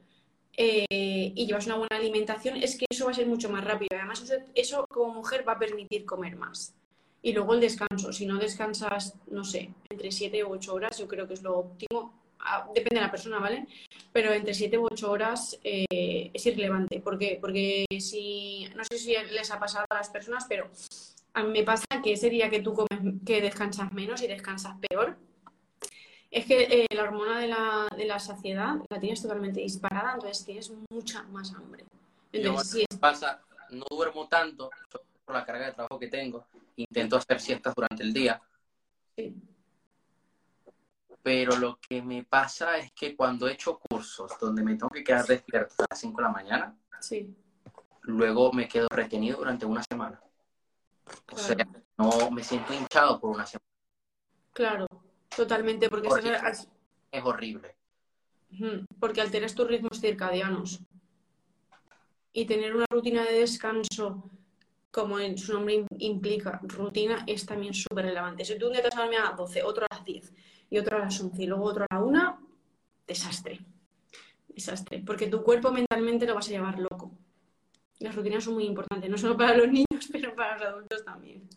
[0.56, 3.90] eh, y llevas una buena alimentación, es que eso va a ser mucho más rápido.
[3.94, 6.74] Además, eso, como mujer va a permitir comer más.
[7.20, 8.10] Y luego el descanso.
[8.10, 11.58] Si no descansas, no sé, entre 7 u 8 horas, yo creo que es lo
[11.58, 12.14] óptimo
[12.74, 13.66] depende de la persona, ¿vale?
[14.14, 17.00] Pero entre 7 u 8 horas eh, es irrelevante.
[17.00, 17.18] ¿Por?
[17.38, 20.70] Porque si, no sé si les ha pasado a las personas, pero
[21.34, 24.76] a mí me pasa que ese día que tú comes, que descansas menos y descansas
[24.88, 25.18] peor,
[26.38, 30.44] es que eh, la hormona de la, de la, saciedad la tienes totalmente disparada, entonces
[30.44, 31.84] tienes mucha más hambre.
[32.32, 34.70] Entonces, pasa, no duermo tanto
[35.24, 36.46] por la carga de trabajo que tengo,
[36.76, 38.40] intento hacer siestas durante el día.
[39.16, 39.34] Sí
[41.26, 45.02] pero lo que me pasa es que cuando he hecho cursos donde me tengo que
[45.02, 47.34] quedar despierto a las 5 de la mañana, sí.
[48.02, 50.22] luego me quedo retenido durante una semana.
[51.32, 51.56] O sea,
[51.98, 53.66] no me siento hinchado por una semana.
[54.52, 54.86] Claro,
[55.34, 57.74] totalmente, porque, es horrible.
[59.00, 60.80] Porque alteras tus ritmos circadianos.
[62.32, 64.30] Y tener una rutina de descanso,
[64.90, 68.44] como en su nombre implica, rutina, es también súper relevante.
[68.44, 70.32] Si tú un día te vas a dormir a las 12, otro a las 10,
[70.70, 72.48] y otro a las 11 y luego otro a la 1,
[73.06, 73.60] desastre.
[74.48, 75.02] Desastre.
[75.04, 77.12] Porque tu cuerpo mentalmente lo vas a llevar loco.
[78.00, 81.48] Las rutinas son muy importantes, no solo para los niños, pero para los adultos también.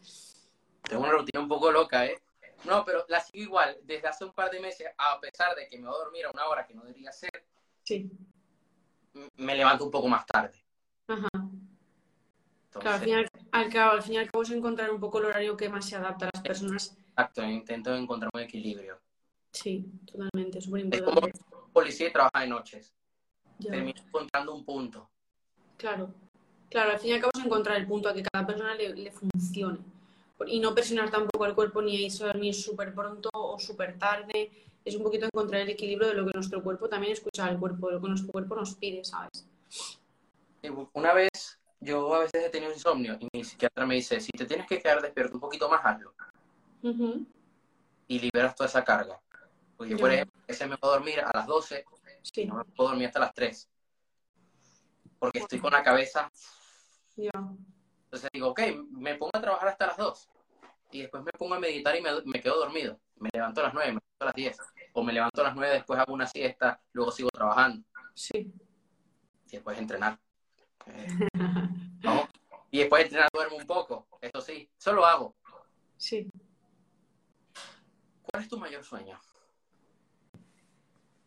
[0.84, 2.20] Tengo una rutina un poco loca, ¿eh?
[2.66, 5.78] No, pero la sigo igual desde hace un par de meses, a pesar de que
[5.78, 7.46] me voy a dormir a una hora que no debería ser.
[7.84, 8.12] Sí.
[9.38, 10.64] Me levanto un poco más tarde.
[11.08, 11.28] Ajá.
[12.70, 13.16] claro, al fin,
[13.52, 15.86] al, cabo, al fin y al cabo es encontrar un poco el horario que más
[15.88, 18.98] se adapta a las personas Exacto, intento encontrar un equilibrio.
[19.52, 21.32] Sí, totalmente, súper importante.
[21.38, 22.94] Es como policía y trabaja de noches.
[23.62, 25.10] Termino encontrando un punto.
[25.76, 26.14] Claro,
[26.70, 29.12] claro, al fin y al cabo es encontrar el punto a que cada persona le,
[29.12, 29.80] funcione.
[30.46, 34.52] Y no presionar tampoco al cuerpo ni irse a dormir súper pronto o súper tarde.
[34.86, 37.88] Es un poquito encontrar el equilibrio de lo que nuestro cuerpo también escucha al cuerpo,
[37.88, 39.46] de lo que nuestro cuerpo nos pide, ¿sabes?
[40.94, 44.46] Una vez, yo a veces he tenido insomnio y mi psiquiatra me dice, si te
[44.46, 46.14] tienes que quedar despierto un poquito más, hazlo
[48.08, 49.22] y liberas toda esa carga.
[49.78, 51.86] Porque, por ejemplo, ese me puedo dormir a las 12
[52.36, 53.70] y no me puedo dormir hasta las 3.
[55.20, 56.30] Porque estoy con la cabeza.
[58.10, 60.30] Entonces digo, ok, me pongo a trabajar hasta las 2.
[60.92, 63.00] Y después me pongo a meditar y me, quedo dormido.
[63.18, 64.58] Me levanto a las 9, me levanto a las 10.
[64.94, 67.86] O me levanto a las 9, después hago una siesta, luego sigo trabajando.
[68.16, 68.52] Sí.
[69.48, 70.20] Y después entrenar.
[72.02, 72.28] Eh,
[72.72, 74.08] y después de entrenar duermo un poco.
[74.22, 75.36] Eso sí, solo hago.
[75.98, 76.32] Sí.
[78.24, 79.20] ¿Cuál es tu mayor sueño?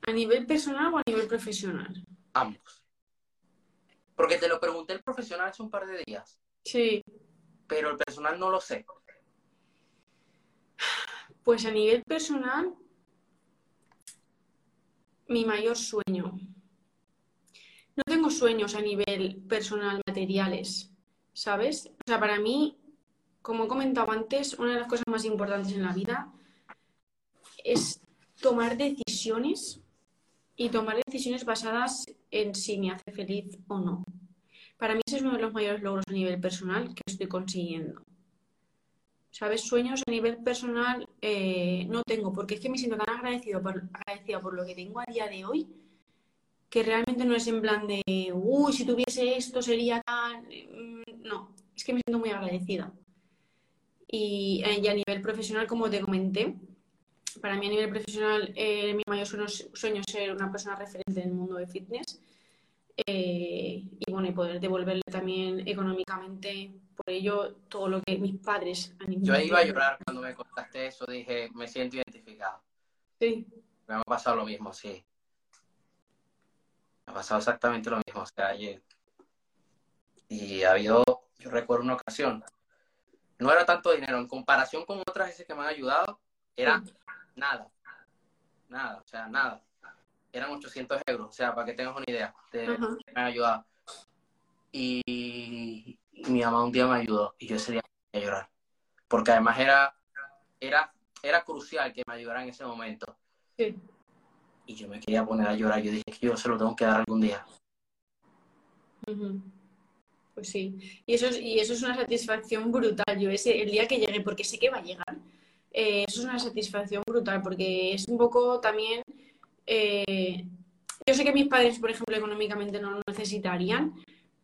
[0.05, 2.05] ¿A nivel personal o a nivel profesional?
[2.33, 2.83] Ambos.
[4.17, 6.42] Porque te lo pregunté el profesional hace un par de días.
[6.65, 7.03] Sí.
[7.67, 8.85] Pero el personal no lo sé.
[11.43, 12.75] Pues a nivel personal,
[15.29, 16.39] mi mayor sueño.
[17.97, 20.93] No tengo sueños a nivel personal materiales,
[21.33, 21.87] ¿sabes?
[21.87, 22.79] O sea, para mí,
[23.43, 26.33] como he comentado antes, una de las cosas más importantes en la vida
[27.65, 28.01] es
[28.41, 29.81] tomar decisiones
[30.57, 34.05] y tomar decisiones basadas en si me hace feliz o no.
[34.83, 38.03] Para mí ese es uno de los mayores logros a nivel personal que estoy consiguiendo.
[39.31, 39.61] ¿Sabes?
[39.61, 44.41] Sueños a nivel personal eh, no tengo, porque es que me siento tan agradecido agradecida
[44.41, 45.69] por lo que tengo a día de hoy,
[46.69, 50.47] que realmente no es en plan de, uy, si tuviese esto sería tan...
[50.47, 52.93] Mm, no, es que me siento muy agradecida.
[54.09, 56.57] Y, eh, y a nivel profesional, como te comenté,
[57.41, 61.29] para mí a nivel profesional, eh, mi mayor sueño, es ser una persona referente en
[61.29, 62.21] el mundo de fitness.
[62.97, 68.95] Eh, y bueno, y poder devolverle también económicamente por ello todo lo que mis padres
[69.01, 72.63] han Yo iba a llorar cuando me contaste eso, dije, me siento identificado.
[73.19, 73.47] Sí.
[73.87, 75.05] Me ha pasado lo mismo, sí.
[77.07, 78.23] Me ha pasado exactamente lo mismo.
[78.23, 78.81] O sea, y,
[80.29, 81.03] y ha habido,
[81.39, 82.45] yo recuerdo una ocasión,
[83.39, 86.21] no era tanto dinero, en comparación con otras veces que me han ayudado,
[86.55, 86.83] era
[87.35, 87.69] nada.
[88.69, 89.63] Nada, o sea, nada.
[90.33, 92.97] Eran 800 euros, o sea, para que tengas una idea de Ajá.
[93.05, 93.67] que me han ayudado.
[94.73, 98.49] Y, y mi mamá un día me ayudó y yo ese día me a llorar.
[99.09, 99.95] Porque además era,
[100.59, 100.93] era,
[101.23, 103.17] era crucial que me ayudara en ese momento.
[103.59, 103.77] Sí.
[104.67, 105.83] Y yo me quería poner a llorar.
[105.83, 107.45] Yo dije que yo se lo tengo que dar algún día.
[110.35, 113.19] Pues sí, y eso, es, y eso es una satisfacción brutal.
[113.19, 115.19] Yo ese, el día que llegue, porque sé que va a llegar,
[115.73, 119.03] eh, eso es una satisfacción brutal, porque es un poco también...
[119.67, 120.45] eh,
[121.07, 123.95] yo sé que mis padres, por ejemplo, económicamente no lo necesitarían,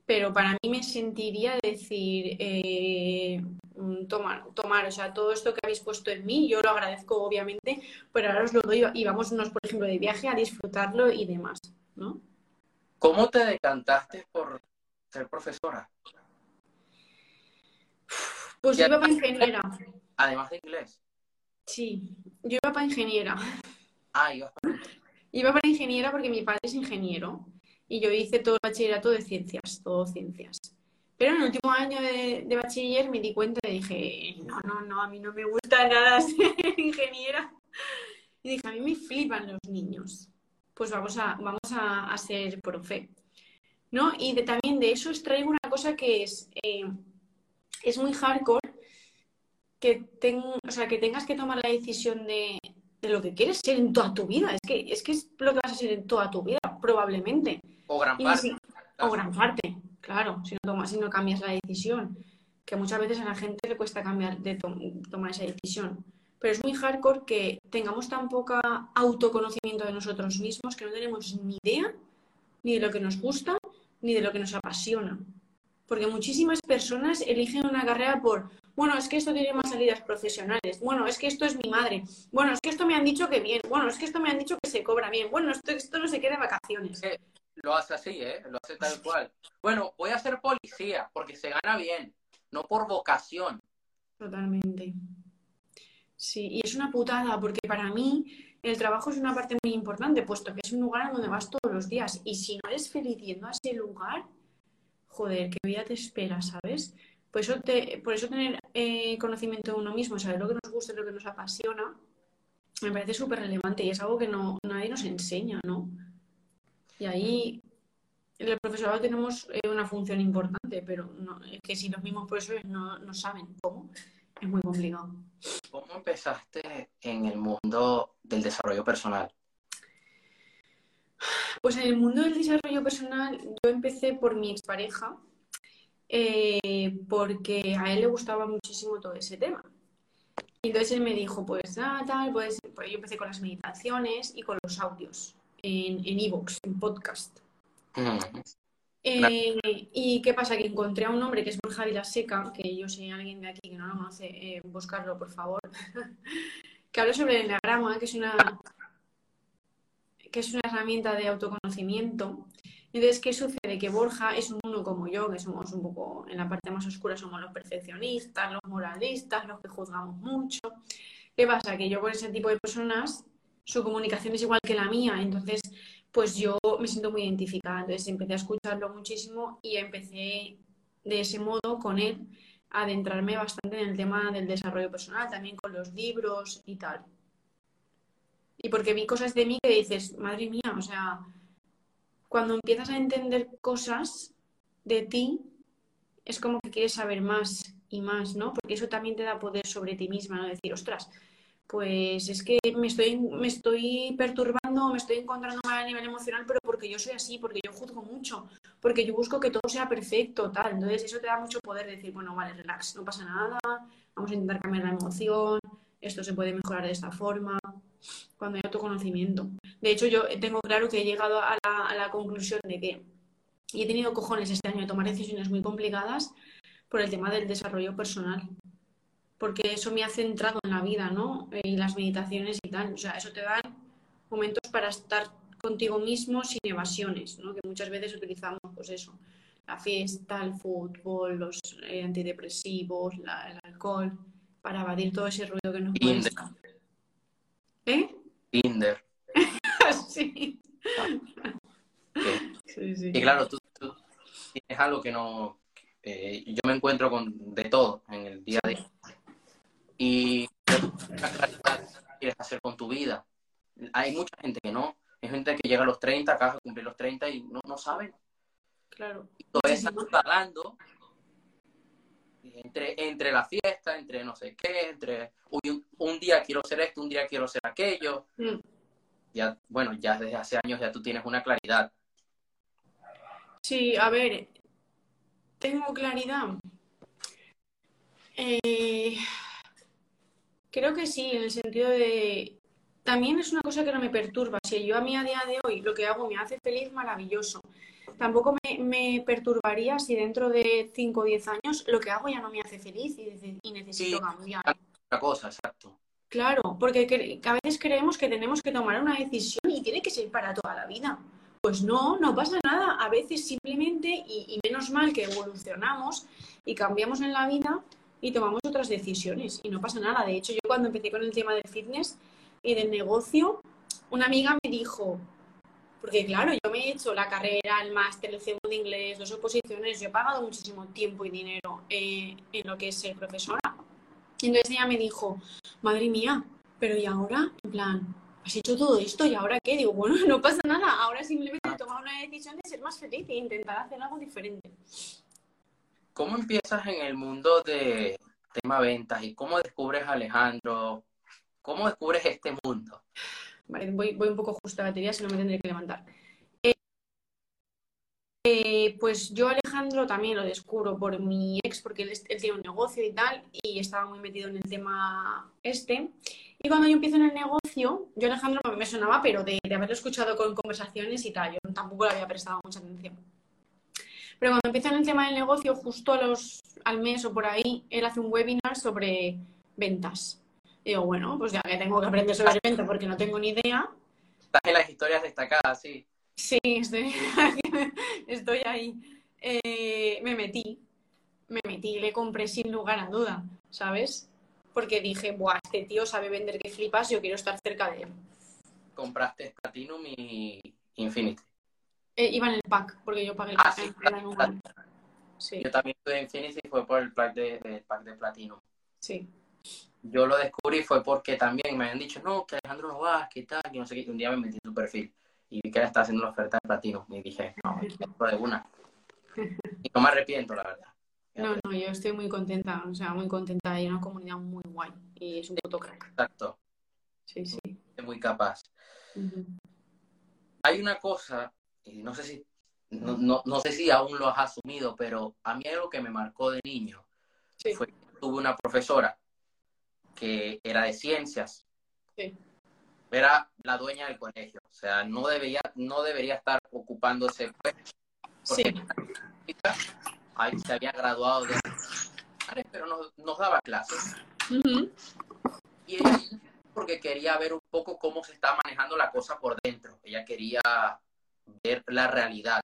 [0.06, 3.40] pero para mí me sentiría decir, eh,
[3.76, 7.22] mm, tomar, tomar, o sea, todo esto que habéis puesto en mí, yo lo agradezco
[7.22, 7.80] obviamente,
[8.12, 11.60] pero ahora os lo doy y vámonos, por ejemplo, de viaje a disfrutarlo y demás,
[11.94, 12.20] ¿no?
[12.98, 14.60] ¿Cómo te decantaste por
[15.10, 15.88] ser profesora?
[18.60, 19.60] Pues yo iba para ingeniera,
[20.16, 21.00] Además de inglés.
[21.64, 23.36] sí, yo iba para ingeniera.
[24.12, 24.52] Ah, ibas.
[25.38, 27.46] Iba para ingeniera porque mi padre es ingeniero
[27.86, 30.58] y yo hice todo el bachillerato de ciencias, todo ciencias.
[31.16, 35.00] Pero en el último año de, bachiller me di cuenta y dije, no, no, no,
[35.00, 37.54] a mí no me gusta nada ser ingeniera.
[38.42, 40.28] Y dije, a mí me flipan los niños.
[40.74, 43.08] Pues vamos a, vamos a, a ser profe.
[43.92, 44.14] ¿No?
[44.18, 46.82] Y también de eso os traigo una cosa que es, eh,
[47.84, 48.74] es muy hardcore,
[49.78, 52.58] que, ten- o sea, que tengas que tomar la decisión de,
[53.00, 54.52] de lo que quieres ser en toda tu vida.
[54.54, 57.60] Es que, es que es lo que vas a ser en toda tu vida, probablemente.
[57.86, 58.40] O gran parte.
[58.42, 58.56] si-
[59.00, 62.18] o gran parte, claro, si no, tomas, si no cambias la decisión.
[62.64, 66.04] Que muchas veces a la gente le cuesta cambiar de tom- tomar esa decisión.
[66.40, 68.60] Pero es muy hardcore que tengamos tan poca
[68.94, 71.92] autoconocimiento de nosotros mismos que no tenemos ni idea
[72.62, 73.56] ni de lo que nos gusta
[74.02, 75.18] ni de lo que nos apasiona.
[75.86, 80.78] Porque muchísimas personas eligen una carrera por, bueno, es que esto tiene más salidas profesionales,
[80.78, 83.40] bueno, es que esto es mi madre, bueno, es que esto me han dicho que
[83.40, 85.98] bien, bueno, es que esto me han dicho que se cobra bien, bueno, esto, esto
[85.98, 87.02] no se queda de vacaciones.
[87.56, 88.40] Lo hace así, ¿eh?
[88.48, 89.32] Lo hace tal cual.
[89.60, 92.14] Bueno, voy a ser policía porque se gana bien,
[92.52, 93.60] no por vocación.
[94.16, 94.94] Totalmente.
[96.14, 100.22] Sí, y es una putada porque para mí el trabajo es una parte muy importante,
[100.22, 102.20] puesto que es un lugar a donde vas todos los días.
[102.22, 104.24] Y si no eres feliz yendo a ese lugar,
[105.08, 106.94] joder, qué vida te espera, ¿sabes?
[107.30, 110.72] Por eso, te, por eso tener eh, conocimiento de uno mismo, saber lo que nos
[110.72, 111.94] gusta y lo que nos apasiona,
[112.82, 115.90] me parece súper relevante y es algo que no, nadie nos enseña, ¿no?
[116.98, 117.62] Y ahí
[118.38, 122.26] en el profesorado tenemos eh, una función importante, pero no, es que si los mismos
[122.28, 123.90] profesores no, no saben cómo,
[124.40, 125.14] es muy complicado.
[125.70, 129.32] ¿Cómo empezaste en el mundo del desarrollo personal?
[131.60, 135.16] Pues en el mundo del desarrollo personal yo empecé por mi expareja,
[136.08, 139.62] eh, porque a él le gustaba muchísimo todo ese tema.
[140.62, 144.32] Y entonces él me dijo, pues nada, tal, pues, pues yo empecé con las meditaciones
[144.34, 147.38] y con los audios en en iVoox, en podcast.
[147.96, 148.18] Mm.
[149.04, 150.56] Eh, ¿y qué pasa?
[150.56, 153.70] Que encontré a un hombre que es Borja Vilaseca, que yo sé alguien de aquí
[153.70, 155.60] que no lo conoce, eh, buscarlo por favor,
[156.92, 158.58] que habla sobre el enneagrama, que es una
[160.30, 162.46] que es una herramienta de autoconocimiento.
[162.98, 163.78] Entonces, ¿qué sucede?
[163.78, 166.84] Que Borja es un uno como yo, que somos un poco, en la parte más
[166.84, 170.58] oscura somos los perfeccionistas, los moralistas, los que juzgamos mucho.
[171.36, 171.76] ¿Qué pasa?
[171.76, 173.24] Que yo con ese tipo de personas,
[173.62, 175.60] su comunicación es igual que la mía, entonces
[176.10, 177.82] pues yo me siento muy identificada.
[177.82, 180.58] Entonces empecé a escucharlo muchísimo y empecé
[181.04, 182.26] de ese modo con él
[182.70, 187.04] a adentrarme bastante en el tema del desarrollo personal, también con los libros y tal.
[188.56, 191.20] Y porque vi cosas de mí que dices, madre mía, o sea,
[192.28, 194.34] cuando empiezas a entender cosas
[194.84, 195.40] de ti,
[196.24, 198.52] es como que quieres saber más y más, ¿no?
[198.52, 200.46] Porque eso también te da poder sobre ti misma, ¿no?
[200.46, 201.10] Decir, ostras,
[201.66, 206.44] pues es que me estoy, me estoy perturbando, me estoy encontrando mal a nivel emocional,
[206.46, 208.48] pero porque yo soy así, porque yo juzgo mucho,
[208.80, 210.72] porque yo busco que todo sea perfecto, tal.
[210.72, 213.58] Entonces eso te da mucho poder de decir, bueno, vale, relax, no pasa nada,
[214.14, 215.60] vamos a intentar cambiar la emoción,
[216.00, 217.58] esto se puede mejorar de esta forma,
[218.36, 219.48] cuando hay autoconocimiento.
[219.80, 223.02] De hecho, yo tengo claro que he llegado a la, a la conclusión de que
[223.72, 226.32] y he tenido cojones este año de tomar decisiones muy complicadas
[226.88, 228.48] por el tema del desarrollo personal
[229.38, 231.48] porque eso me ha centrado en la vida, ¿no?
[231.62, 232.94] Y las meditaciones y tal.
[232.94, 233.60] O sea, eso te dan
[234.30, 235.26] momentos para estar
[235.62, 237.54] contigo mismo sin evasiones, ¿no?
[237.54, 239.16] Que muchas veces utilizamos, pues eso,
[239.66, 244.12] la fiesta, el fútbol, los eh, antidepresivos, la- el alcohol,
[244.60, 246.52] para evadir todo ese ruido que nos molesta.
[247.88, 248.14] ¿Eh?
[248.50, 249.02] Tinder.
[250.10, 250.60] sí.
[252.66, 253.10] sí, sí.
[253.14, 253.94] Y claro, tú, tú,
[254.52, 255.58] tienes algo que no...
[256.02, 258.90] Eh, yo me encuentro con de todo en el día a día.
[259.96, 260.74] Y ¿qué
[262.20, 263.24] quieres hacer con tu vida?
[263.94, 264.94] Hay mucha gente que no.
[265.22, 267.78] Hay gente que llega a los 30, acaba de cumplir los 30 y no, no
[267.78, 268.14] saben.
[268.90, 269.30] Claro.
[269.38, 270.76] Y todo eso está dando
[272.42, 275.32] entre, entre la fiesta, entre no sé qué, entre
[275.98, 278.26] un, día quiero ser esto, un día quiero ser aquello.
[278.36, 278.58] Mm.
[279.34, 281.92] Ya, bueno, ya desde hace años ya tú tienes una claridad.
[283.60, 284.48] Sí, a ver,
[285.58, 286.48] tengo claridad.
[288.36, 289.16] Eh,
[290.70, 292.54] creo que sí, en el sentido de...
[293.02, 294.58] También es una cosa que no me perturba.
[294.62, 297.62] Si yo a mí a día de hoy lo que hago me hace feliz, maravilloso
[298.18, 302.50] tampoco me, perturbaría si dentro de 5 o 10 años lo que hago ya no
[302.50, 304.62] me hace feliz y, necesito cambiar.
[305.16, 305.98] Cosa, exacto.
[306.28, 310.30] Claro, porque a veces creemos que tenemos que tomar una decisión y tiene que ser
[310.30, 311.18] para toda la vida.
[311.62, 312.98] Pues no, no pasa nada.
[313.00, 316.26] A veces simplemente, y, menos mal que evolucionamos
[316.64, 317.82] y cambiamos en la vida
[318.20, 320.24] y tomamos otras decisiones y no pasa nada.
[320.26, 322.18] De hecho, yo cuando empecé con el tema del fitness
[322.62, 323.62] y del negocio,
[324.10, 325.18] una amiga me dijo,
[326.02, 329.32] porque claro, yo me he hecho la carrera, el máster, el segundo de inglés, dos
[329.32, 333.78] oposiciones, yo he pagado muchísimo tiempo y dinero eh, en lo que es ser profesora.
[334.40, 335.40] Y entonces ella me dijo,
[335.82, 336.44] madre mía,
[336.78, 337.50] pero ¿y ahora?
[337.62, 338.14] En plan,
[338.44, 339.76] has hecho todo esto y ahora qué?
[339.76, 343.28] Digo, bueno, no pasa nada, ahora simplemente he tomado una decisión de ser más feliz
[343.28, 344.70] e intentar hacer algo diferente.
[346.12, 348.18] ¿Cómo empiezas en el mundo de
[348.52, 351.04] tema ventas y cómo descubres a Alejandro?
[351.62, 353.02] ¿Cómo descubres este mundo?
[353.68, 356.04] voy, un poco justa la batería, si no me tendré que levantar.
[358.50, 363.04] Eh, pues yo Alejandro también lo descubro por mi ex, porque él, tiene un negocio
[363.04, 366.08] y tal, y estaba muy metido en el tema este.
[366.58, 370.34] Y cuando yo empiezo en el negocio, yo Alejandro me sonaba, pero de, haberlo escuchado
[370.34, 373.18] con conversaciones y tal, yo tampoco le había prestado mucha atención.
[374.38, 377.44] Pero cuando empiezo en el tema del negocio, justo a los, al mes o por
[377.44, 379.36] ahí, él hace un webinar sobre
[379.76, 380.40] ventas
[380.84, 383.90] digo, bueno, pues ya que tengo que aprender sobre venta porque no tengo ni idea.
[384.40, 386.06] Estás en las historias destacadas, sí.
[386.38, 387.12] Sí, estoy,
[388.28, 388.94] estoy ahí.
[389.40, 390.78] Eh, me metí,
[391.48, 394.30] me metí, le compré sin lugar a duda, ¿sabes?
[394.72, 398.08] Porque dije, buah, este tío sabe vender que flipas, yo quiero estar cerca de él.
[398.94, 401.42] ¿Compraste Platinum y Infinity?
[402.14, 403.74] Eh, iba en el pack, porque yo pagué el ah,
[404.36, 404.54] pack.
[405.38, 408.58] Sí, Yo también tuve Infinity y fue por el pack de, el pack de Platinum.
[409.00, 409.28] Sí
[410.00, 413.42] yo lo descubrí fue porque también me habían dicho, no, que Alejandro no va, que
[413.42, 414.10] tal, que no sé qué.
[414.10, 415.12] Un día me metí en su perfil
[415.50, 417.06] y vi que él estaba haciendo la oferta de platino.
[417.10, 417.80] Y dije, no,
[418.30, 418.66] de una.
[419.36, 420.88] Y no me arrepiento, la verdad.
[421.34, 423.72] No, no, yo estoy muy contenta, o sea, muy contenta.
[423.72, 426.08] Hay una comunidad muy guay y es un puto crack.
[426.08, 426.58] Exacto.
[427.24, 427.58] Sí, sí.
[427.96, 428.62] Es muy capaz.
[430.62, 431.52] Hay una cosa,
[431.84, 432.44] y no sé si,
[432.90, 436.10] no, no, no, sé si aún lo has asumido, pero a mí algo que me
[436.10, 437.04] marcó de niño
[437.76, 439.16] fue que tuve una profesora
[440.14, 441.64] que era de ciencias.
[443.10, 444.57] Era la dueña del colegio.
[444.78, 447.82] O sea, no debería, no debería estar ocupándose puesto.
[448.46, 448.70] Porque
[450.36, 451.56] ahí se había graduado de
[452.70, 454.14] pero nos, daba clases.
[455.84, 456.20] Y ella,
[456.72, 459.98] porque quería ver un poco cómo se está manejando la cosa por dentro.
[460.04, 460.60] Ella quería
[461.64, 462.60] ver la realidad.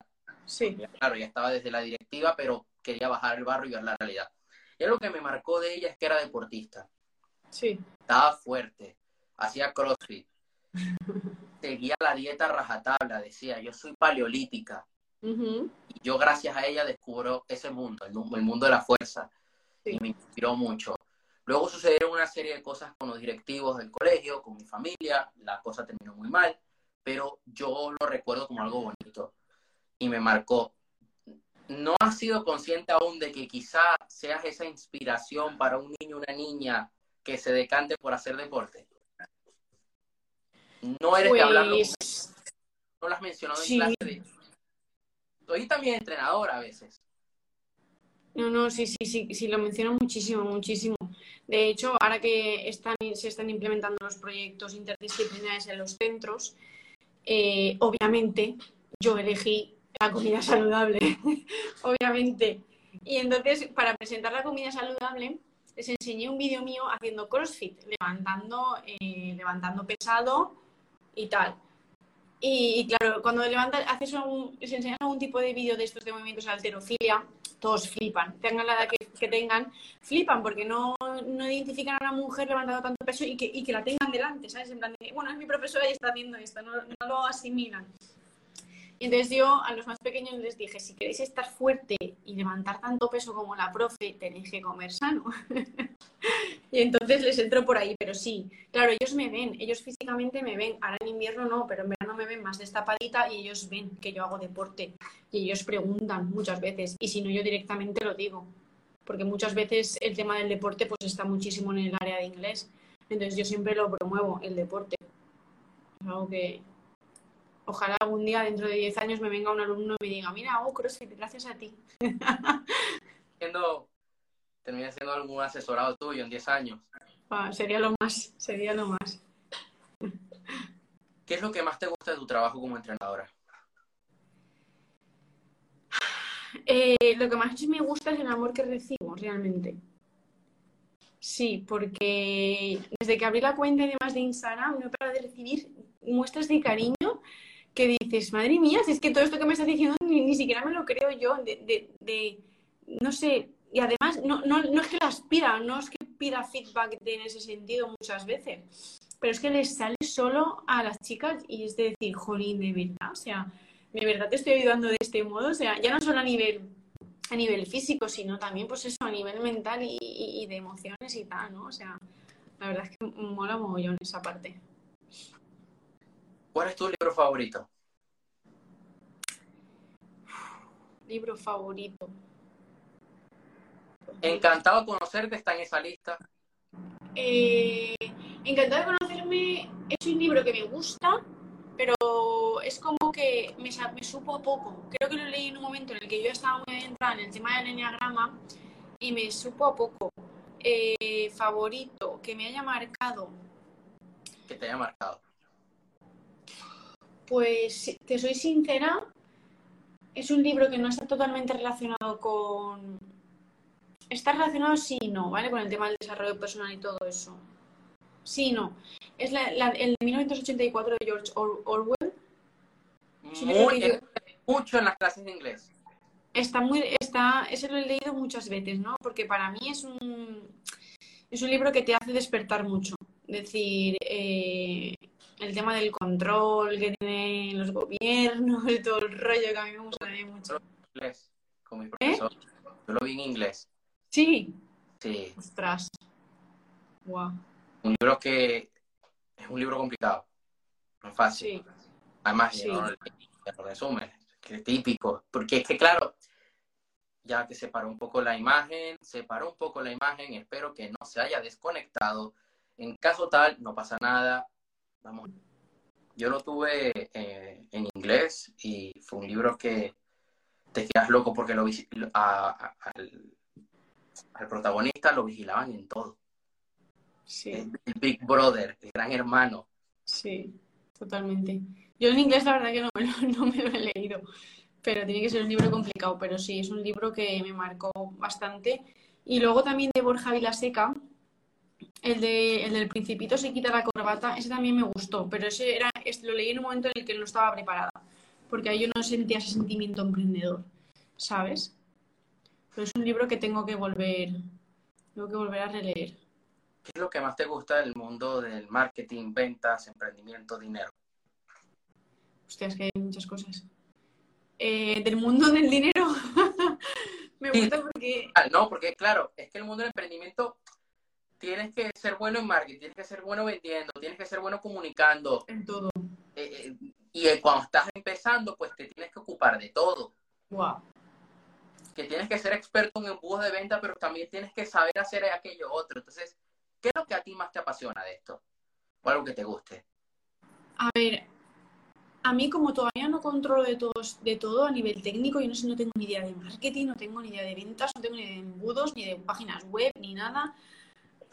[0.46, 0.78] Sí.
[1.00, 4.30] Claro, ya estaba desde la directiva, pero quería bajar el barro y ver la realidad.
[4.78, 6.88] Y lo que me marcó de ella es que era deportista.
[7.50, 7.80] Sí.
[7.98, 8.96] Estaba fuerte,
[9.36, 10.28] hacía crossfit,
[11.64, 14.86] seguía la dieta rajatabla, decía, yo soy paleolítica.
[15.22, 15.70] Y
[16.02, 19.30] yo gracias a ella descubro ese mundo, el, mundo de la fuerza.
[19.82, 20.94] Y me inspiró mucho.
[21.46, 25.62] Luego sucedieron una serie de cosas con los directivos del colegio, con mi familia, la
[25.62, 26.58] cosa terminó muy mal,
[27.02, 29.32] pero yo lo recuerdo como algo bonito
[29.98, 30.74] y me marcó.
[31.68, 36.18] ¿No has sido consciente aún de que quizá seas esa inspiración para un niño o
[36.18, 36.90] una niña
[37.22, 38.86] que se decante por hacer deporte?
[41.00, 41.76] No eres de hablarlo.
[41.76, 42.34] Pues,
[43.00, 44.22] no lo has mencionado en clase de...
[45.46, 47.00] Soy también entrenador a veces.
[48.34, 50.96] No, no, sí, sí, sí, sí, lo menciono muchísimo, muchísimo.
[51.46, 56.56] De hecho, ahora que están, se están implementando los proyectos interdisciplinares en los centros,
[57.24, 58.56] eh, obviamente
[59.00, 60.98] yo elegí la comida saludable,
[61.82, 62.60] obviamente.
[63.04, 65.38] Y entonces, para presentar la comida saludable,
[65.76, 70.63] les enseñé un vídeo mío haciendo CrossFit, levantando, eh, levantando pesado
[71.14, 71.54] y tal.
[72.40, 76.12] Y, claro, cuando levantas, haces algún, les enseñas algún tipo de vídeo de estos de
[76.12, 77.24] movimientos alterofilia,
[77.58, 78.38] todos flipan.
[78.38, 78.88] Tengan la edad
[79.18, 83.46] que, tengan, flipan porque no, no, identifican a una mujer levantando tanto peso y que,
[83.46, 84.70] y que la tengan delante, ¿sabes?
[84.70, 87.86] En plan de, bueno, es mi profesora y está haciendo esto, no, no lo asimilan.
[88.98, 92.80] Y entonces yo a los más pequeños les dije, si queréis estar fuerte y levantar
[92.80, 95.24] tanto peso como la profe, tenéis que comer sano.
[96.74, 100.56] y entonces les entro por ahí, pero sí, claro, ellos me ven, ellos físicamente me
[100.56, 103.90] ven, ahora en invierno no, pero en verano me ven más destapadita y ellos ven
[104.00, 104.92] que yo hago deporte
[105.30, 108.44] y ellos preguntan muchas veces y si no yo directamente lo digo,
[109.04, 112.68] porque muchas veces el tema del deporte pues está muchísimo en el área de inglés,
[113.08, 114.96] entonces yo siempre lo promuevo, el deporte.
[116.00, 116.60] Es algo que,
[117.66, 120.54] ojalá algún día, dentro de 10 años, me venga un alumno y me diga, mira,
[120.54, 121.72] hago CrossFit gracias a ti.
[124.64, 126.80] Termina siendo algún asesorado tuyo en 10 años.
[127.30, 129.22] Ah, sería lo más, sería lo más.
[131.26, 133.28] ¿Qué es lo que más te gusta de tu trabajo como entrenadora?
[136.66, 139.76] Eh, lo que más me gusta es el amor que recibo, realmente.
[141.18, 145.26] Sí, porque desde que abrí la cuenta y demás de Instagram no he parado de
[145.26, 145.68] recibir
[146.02, 147.22] muestras de cariño
[147.72, 150.64] que dices, madre mía, si es que todo esto que me estás diciendo ni, siquiera
[150.64, 152.38] me lo creo yo, de,
[152.86, 156.44] no sé, y además no, no, no, es que las pida, no es que pida
[156.44, 158.60] feedback en ese sentido muchas veces,
[159.18, 162.72] pero es que les sale solo a las chicas y es de decir, jolín, de
[162.72, 163.52] verdad, o sea,
[163.92, 166.70] de verdad te estoy ayudando de este modo, o sea, ya no solo a nivel
[167.30, 171.24] a nivel físico, sino también, pues eso, a nivel mental y, y de emociones y
[171.24, 171.64] tal, ¿no?
[171.64, 171.98] O sea,
[172.60, 174.54] la verdad es que mola mogollón esa parte.
[176.52, 177.68] ¿Cuál es tu libro favorito?
[181.08, 182.08] Libro favorito.
[184.22, 186.18] Encantado de conocerte, está en esa lista.
[187.14, 187.94] Eh,
[188.44, 191.22] encantado de conocerme es un libro que me gusta,
[191.76, 191.94] pero
[192.62, 194.88] es como que me, me, supo a poco.
[194.90, 197.20] Creo que lo leí en un momento en el que yo estaba muy entrada en
[197.20, 198.38] el tema del enneagrama
[198.98, 200.10] y me supo a poco.
[200.66, 203.28] Eh, favorito, que me haya marcado.
[204.48, 205.20] Que te haya marcado.
[207.26, 209.06] Pues te soy sincera,
[210.14, 212.98] es un libro que no está totalmente relacionado con...
[214.10, 215.50] Está relacionado sí y no, ¿vale?
[215.50, 217.36] Con el tema del desarrollo personal y todo eso.
[218.22, 218.76] Sí y no.
[219.18, 222.12] Es el de 1984 de George Orwell.
[223.22, 224.00] Muy,
[224.46, 225.70] Mucho en las clases de inglés.
[226.32, 228.96] Está muy, está, ese lo he leído muchas veces, ¿no?
[229.00, 230.48] Porque para mí es un,
[231.30, 232.96] es un libro que te hace despertar mucho.
[233.26, 234.94] Decir, eh,
[235.40, 239.72] el tema del control que tienen los gobiernos y todo el rollo que a mí
[239.72, 240.58] me gusta mucho.
[240.94, 241.30] Inglés,
[241.62, 242.32] con mi profesor.
[242.86, 243.68] Yo lo vi en inglés.
[244.14, 244.54] Sí.
[245.00, 245.34] Sí.
[245.36, 245.90] Ostras.
[247.04, 247.32] Wow.
[247.82, 248.70] Un libro que
[249.36, 250.24] es un libro complicado.
[251.02, 251.64] No es fácil.
[251.64, 251.64] Sí.
[252.22, 252.68] Además, sí.
[252.68, 252.96] no, el,
[253.58, 255.24] resumen, que es típico.
[255.32, 256.14] Porque es que, claro,
[257.24, 261.04] ya que separó un poco la imagen, separó un poco la imagen, espero que no
[261.04, 262.34] se haya desconectado.
[262.76, 264.46] En caso tal, no pasa nada,
[265.02, 265.30] vamos,
[266.14, 269.92] yo lo tuve eh, en inglés y fue un libro que
[270.72, 271.66] te quedas loco porque lo
[272.14, 273.34] a, al,
[274.48, 276.16] protagonista lo vigilaban en todo.
[277.24, 277.52] Sí.
[277.52, 279.66] El, Big Brother, el gran hermano.
[280.04, 280.54] Sí,
[280.98, 281.60] totalmente.
[281.98, 284.20] Yo en inglés la verdad que no me, lo, no me lo he leído,
[284.82, 287.90] pero tiene que ser un libro complicado, pero sí, es un libro que me marcó
[288.18, 288.82] bastante.
[289.24, 290.92] Y luego también de Borja Vilaseca,
[292.02, 295.76] el, de, el del Principito se quita la corbata, ese también me gustó, pero ese
[295.76, 295.90] era,
[296.22, 297.90] lo leí en un momento en el que no estaba preparada,
[298.50, 300.62] porque ahí yo no sentía ese sentimiento emprendedor,
[301.16, 301.74] ¿sabes?
[302.74, 304.30] Pero es un libro que tengo que volver,
[305.14, 306.16] tengo que volver a releer.
[306.82, 310.90] ¿Qué es lo que más te gusta del mundo del marketing, ventas, emprendimiento, dinero?
[312.46, 313.64] Hostia, es que hay muchas cosas.
[314.58, 316.14] Eh, del mundo del dinero.
[317.40, 318.30] me gusta porque.
[318.52, 320.58] No, porque claro, es que el mundo del emprendimiento
[321.38, 324.60] tienes que ser bueno en marketing, tienes que ser bueno vendiendo, tienes que ser bueno
[324.60, 325.44] comunicando.
[325.48, 325.90] En todo.
[326.34, 330.14] Eh, eh, y cuando estás empezando, pues te tienes que ocupar de todo.
[330.50, 330.93] Wow.
[331.94, 335.24] Que tienes que ser experto en embudos de venta, pero también tienes que saber hacer
[335.26, 336.00] aquello otro.
[336.00, 336.36] Entonces,
[336.80, 338.42] ¿qué es lo que a ti más te apasiona de esto?
[339.02, 339.84] O algo que te guste.
[340.78, 341.24] A ver,
[342.22, 345.54] a mí como todavía no controlo de, todos, de todo a nivel técnico, yo no
[345.54, 348.16] sé, no tengo ni idea de marketing, no tengo ni idea de ventas, no tengo
[348.16, 350.54] ni idea de embudos, ni de páginas web, ni nada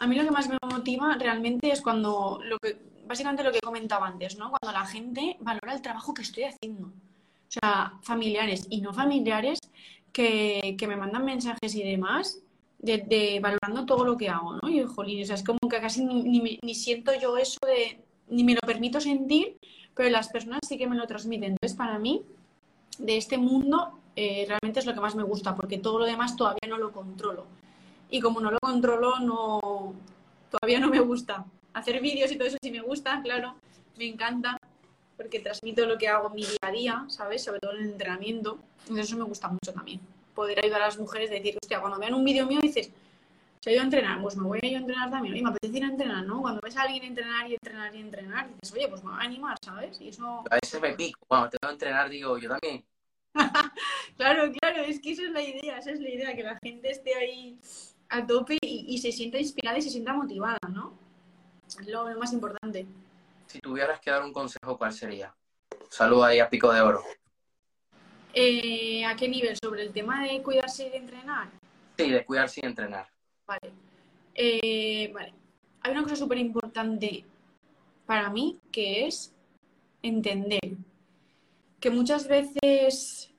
[0.01, 3.61] a mí lo que más me motiva realmente es cuando, lo que, básicamente lo que
[3.61, 4.49] comentaba antes, ¿no?
[4.49, 6.87] Cuando la gente valora el trabajo que estoy haciendo.
[6.87, 9.59] O sea, familiares y no familiares
[10.11, 12.39] que, me mandan mensajes y demás,
[12.79, 14.69] de, valorando todo lo que hago, ¿no?
[14.69, 17.99] Y, jolín, o sea, es como que casi ni, ni, siento yo eso de,
[18.29, 19.57] ni me lo permito sentir,
[19.95, 21.51] pero las personas sí que me lo transmiten.
[21.51, 22.23] Entonces, para mí,
[22.97, 26.35] de este mundo, Eh, realmente es lo que más me gusta, porque todo lo demás
[26.35, 27.45] todavía no lo controlo.
[28.09, 29.93] Y como no lo controlo, no
[30.49, 31.45] todavía no me gusta.
[31.73, 33.55] Hacer vídeos y todo eso sí me gusta, claro,
[33.97, 34.57] me encanta,
[35.21, 37.43] porque transmito lo que hago en mi día a día, ¿sabes?
[37.43, 38.59] Sobre todo en el entrenamiento.
[38.81, 39.99] Entonces eso me gusta mucho también.
[40.33, 42.91] Poder ayudar a las mujeres a decir, hostia, cuando vean un vídeo mío dices,
[43.59, 45.37] se ha ido a entrenar, pues me voy a ir a entrenar también.
[45.37, 46.41] Y me apetece ir a entrenar, ¿no?
[46.41, 49.23] Cuando ves a alguien entrenar y entrenar y entrenar, dices, oye, pues me voy a
[49.23, 50.01] animar, ¿sabes?
[50.01, 50.43] Y eso...
[50.49, 52.83] A veces me pico, cuando te voy a entrenar digo, yo también.
[54.17, 56.89] claro, claro, es que esa es la idea, esa es la idea, que la gente
[56.89, 57.59] esté ahí
[58.09, 60.93] a tope y, se sienta inspirada y se sienta motivada, ¿no?
[61.67, 62.85] Es lo, más importante.
[63.51, 65.35] Si tuvieras que dar un consejo, ¿cuál sería?
[65.89, 67.03] Saludo ahí a Pico de Oro.
[68.33, 69.57] Eh, ¿A qué nivel?
[69.61, 71.49] ¿Sobre el tema de cuidarse y de entrenar?
[71.97, 73.09] Sí, de cuidarse y entrenar.
[73.45, 73.73] Vale.
[74.33, 75.33] Eh, vale.
[75.81, 77.25] Hay una cosa súper importante
[78.05, 79.33] para mí que es
[80.01, 80.77] entender
[81.81, 83.33] que muchas veces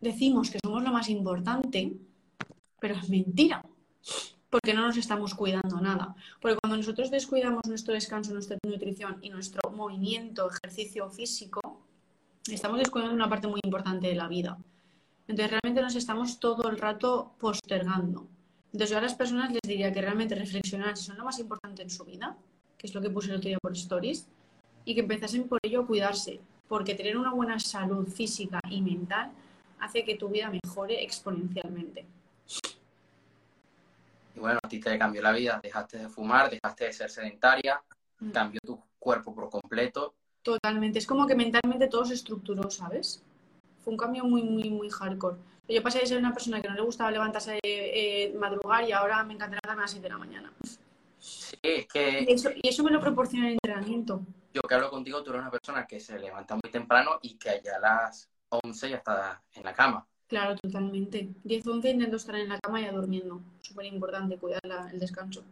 [0.00, 1.92] decimos que somos lo más importante,
[2.80, 3.62] pero es mentira
[4.52, 6.14] porque no nos estamos cuidando nada.
[6.38, 11.80] Porque cuando nosotros descuidamos nuestro descanso, nuestra nutrición y nuestro movimiento, ejercicio físico,
[12.46, 14.58] estamos descuidando una parte muy importante de la vida.
[15.26, 18.26] Entonces realmente nos estamos todo el rato postergando.
[18.66, 21.80] Entonces yo a las personas les diría que realmente reflexionaran si son lo más importante
[21.80, 22.36] en su vida,
[22.76, 24.28] que es lo que puse el otro día por stories,
[24.84, 29.30] y que empezasen por ello a cuidarse, porque tener una buena salud física y mental
[29.80, 32.04] hace que tu vida mejore exponencialmente.
[34.34, 37.82] Y bueno, a ti te cambió la vida, dejaste de fumar, dejaste de ser sedentaria,
[38.20, 38.30] mm.
[38.30, 40.14] cambió tu cuerpo por completo.
[40.42, 43.22] Totalmente, es como que mentalmente todo se estructuró, ¿sabes?
[43.82, 45.36] Fue un cambio muy, muy, muy hardcore.
[45.68, 49.22] Yo pasé de ser una persona que no le gustaba levantarse eh, madrugar y ahora
[49.24, 50.52] me encantará darme a las 7 de la mañana.
[51.18, 52.26] Sí, es que...
[52.28, 54.22] Y eso, y eso me lo proporciona el entrenamiento.
[54.52, 57.50] Yo que hablo contigo, tú eres una persona que se levanta muy temprano y que
[57.50, 60.06] allá a las 11 ya está en la cama.
[60.32, 61.28] Claro, totalmente.
[61.44, 63.42] 10 11 intento estar en la cama ya durmiendo.
[63.60, 65.44] Súper importante cuidar el descanso.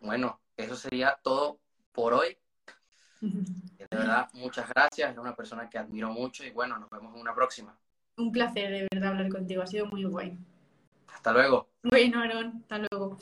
[0.00, 1.58] Bueno, eso sería todo
[1.92, 2.38] por hoy.
[3.20, 5.12] De verdad, muchas gracias.
[5.12, 7.76] Es una persona que admiro mucho y bueno, nos vemos en una próxima.
[8.16, 9.60] Un placer de verdad hablar contigo.
[9.60, 10.38] Ha sido muy guay.
[11.12, 11.68] Hasta luego.
[11.82, 13.18] Bueno, Aaron, hasta luego.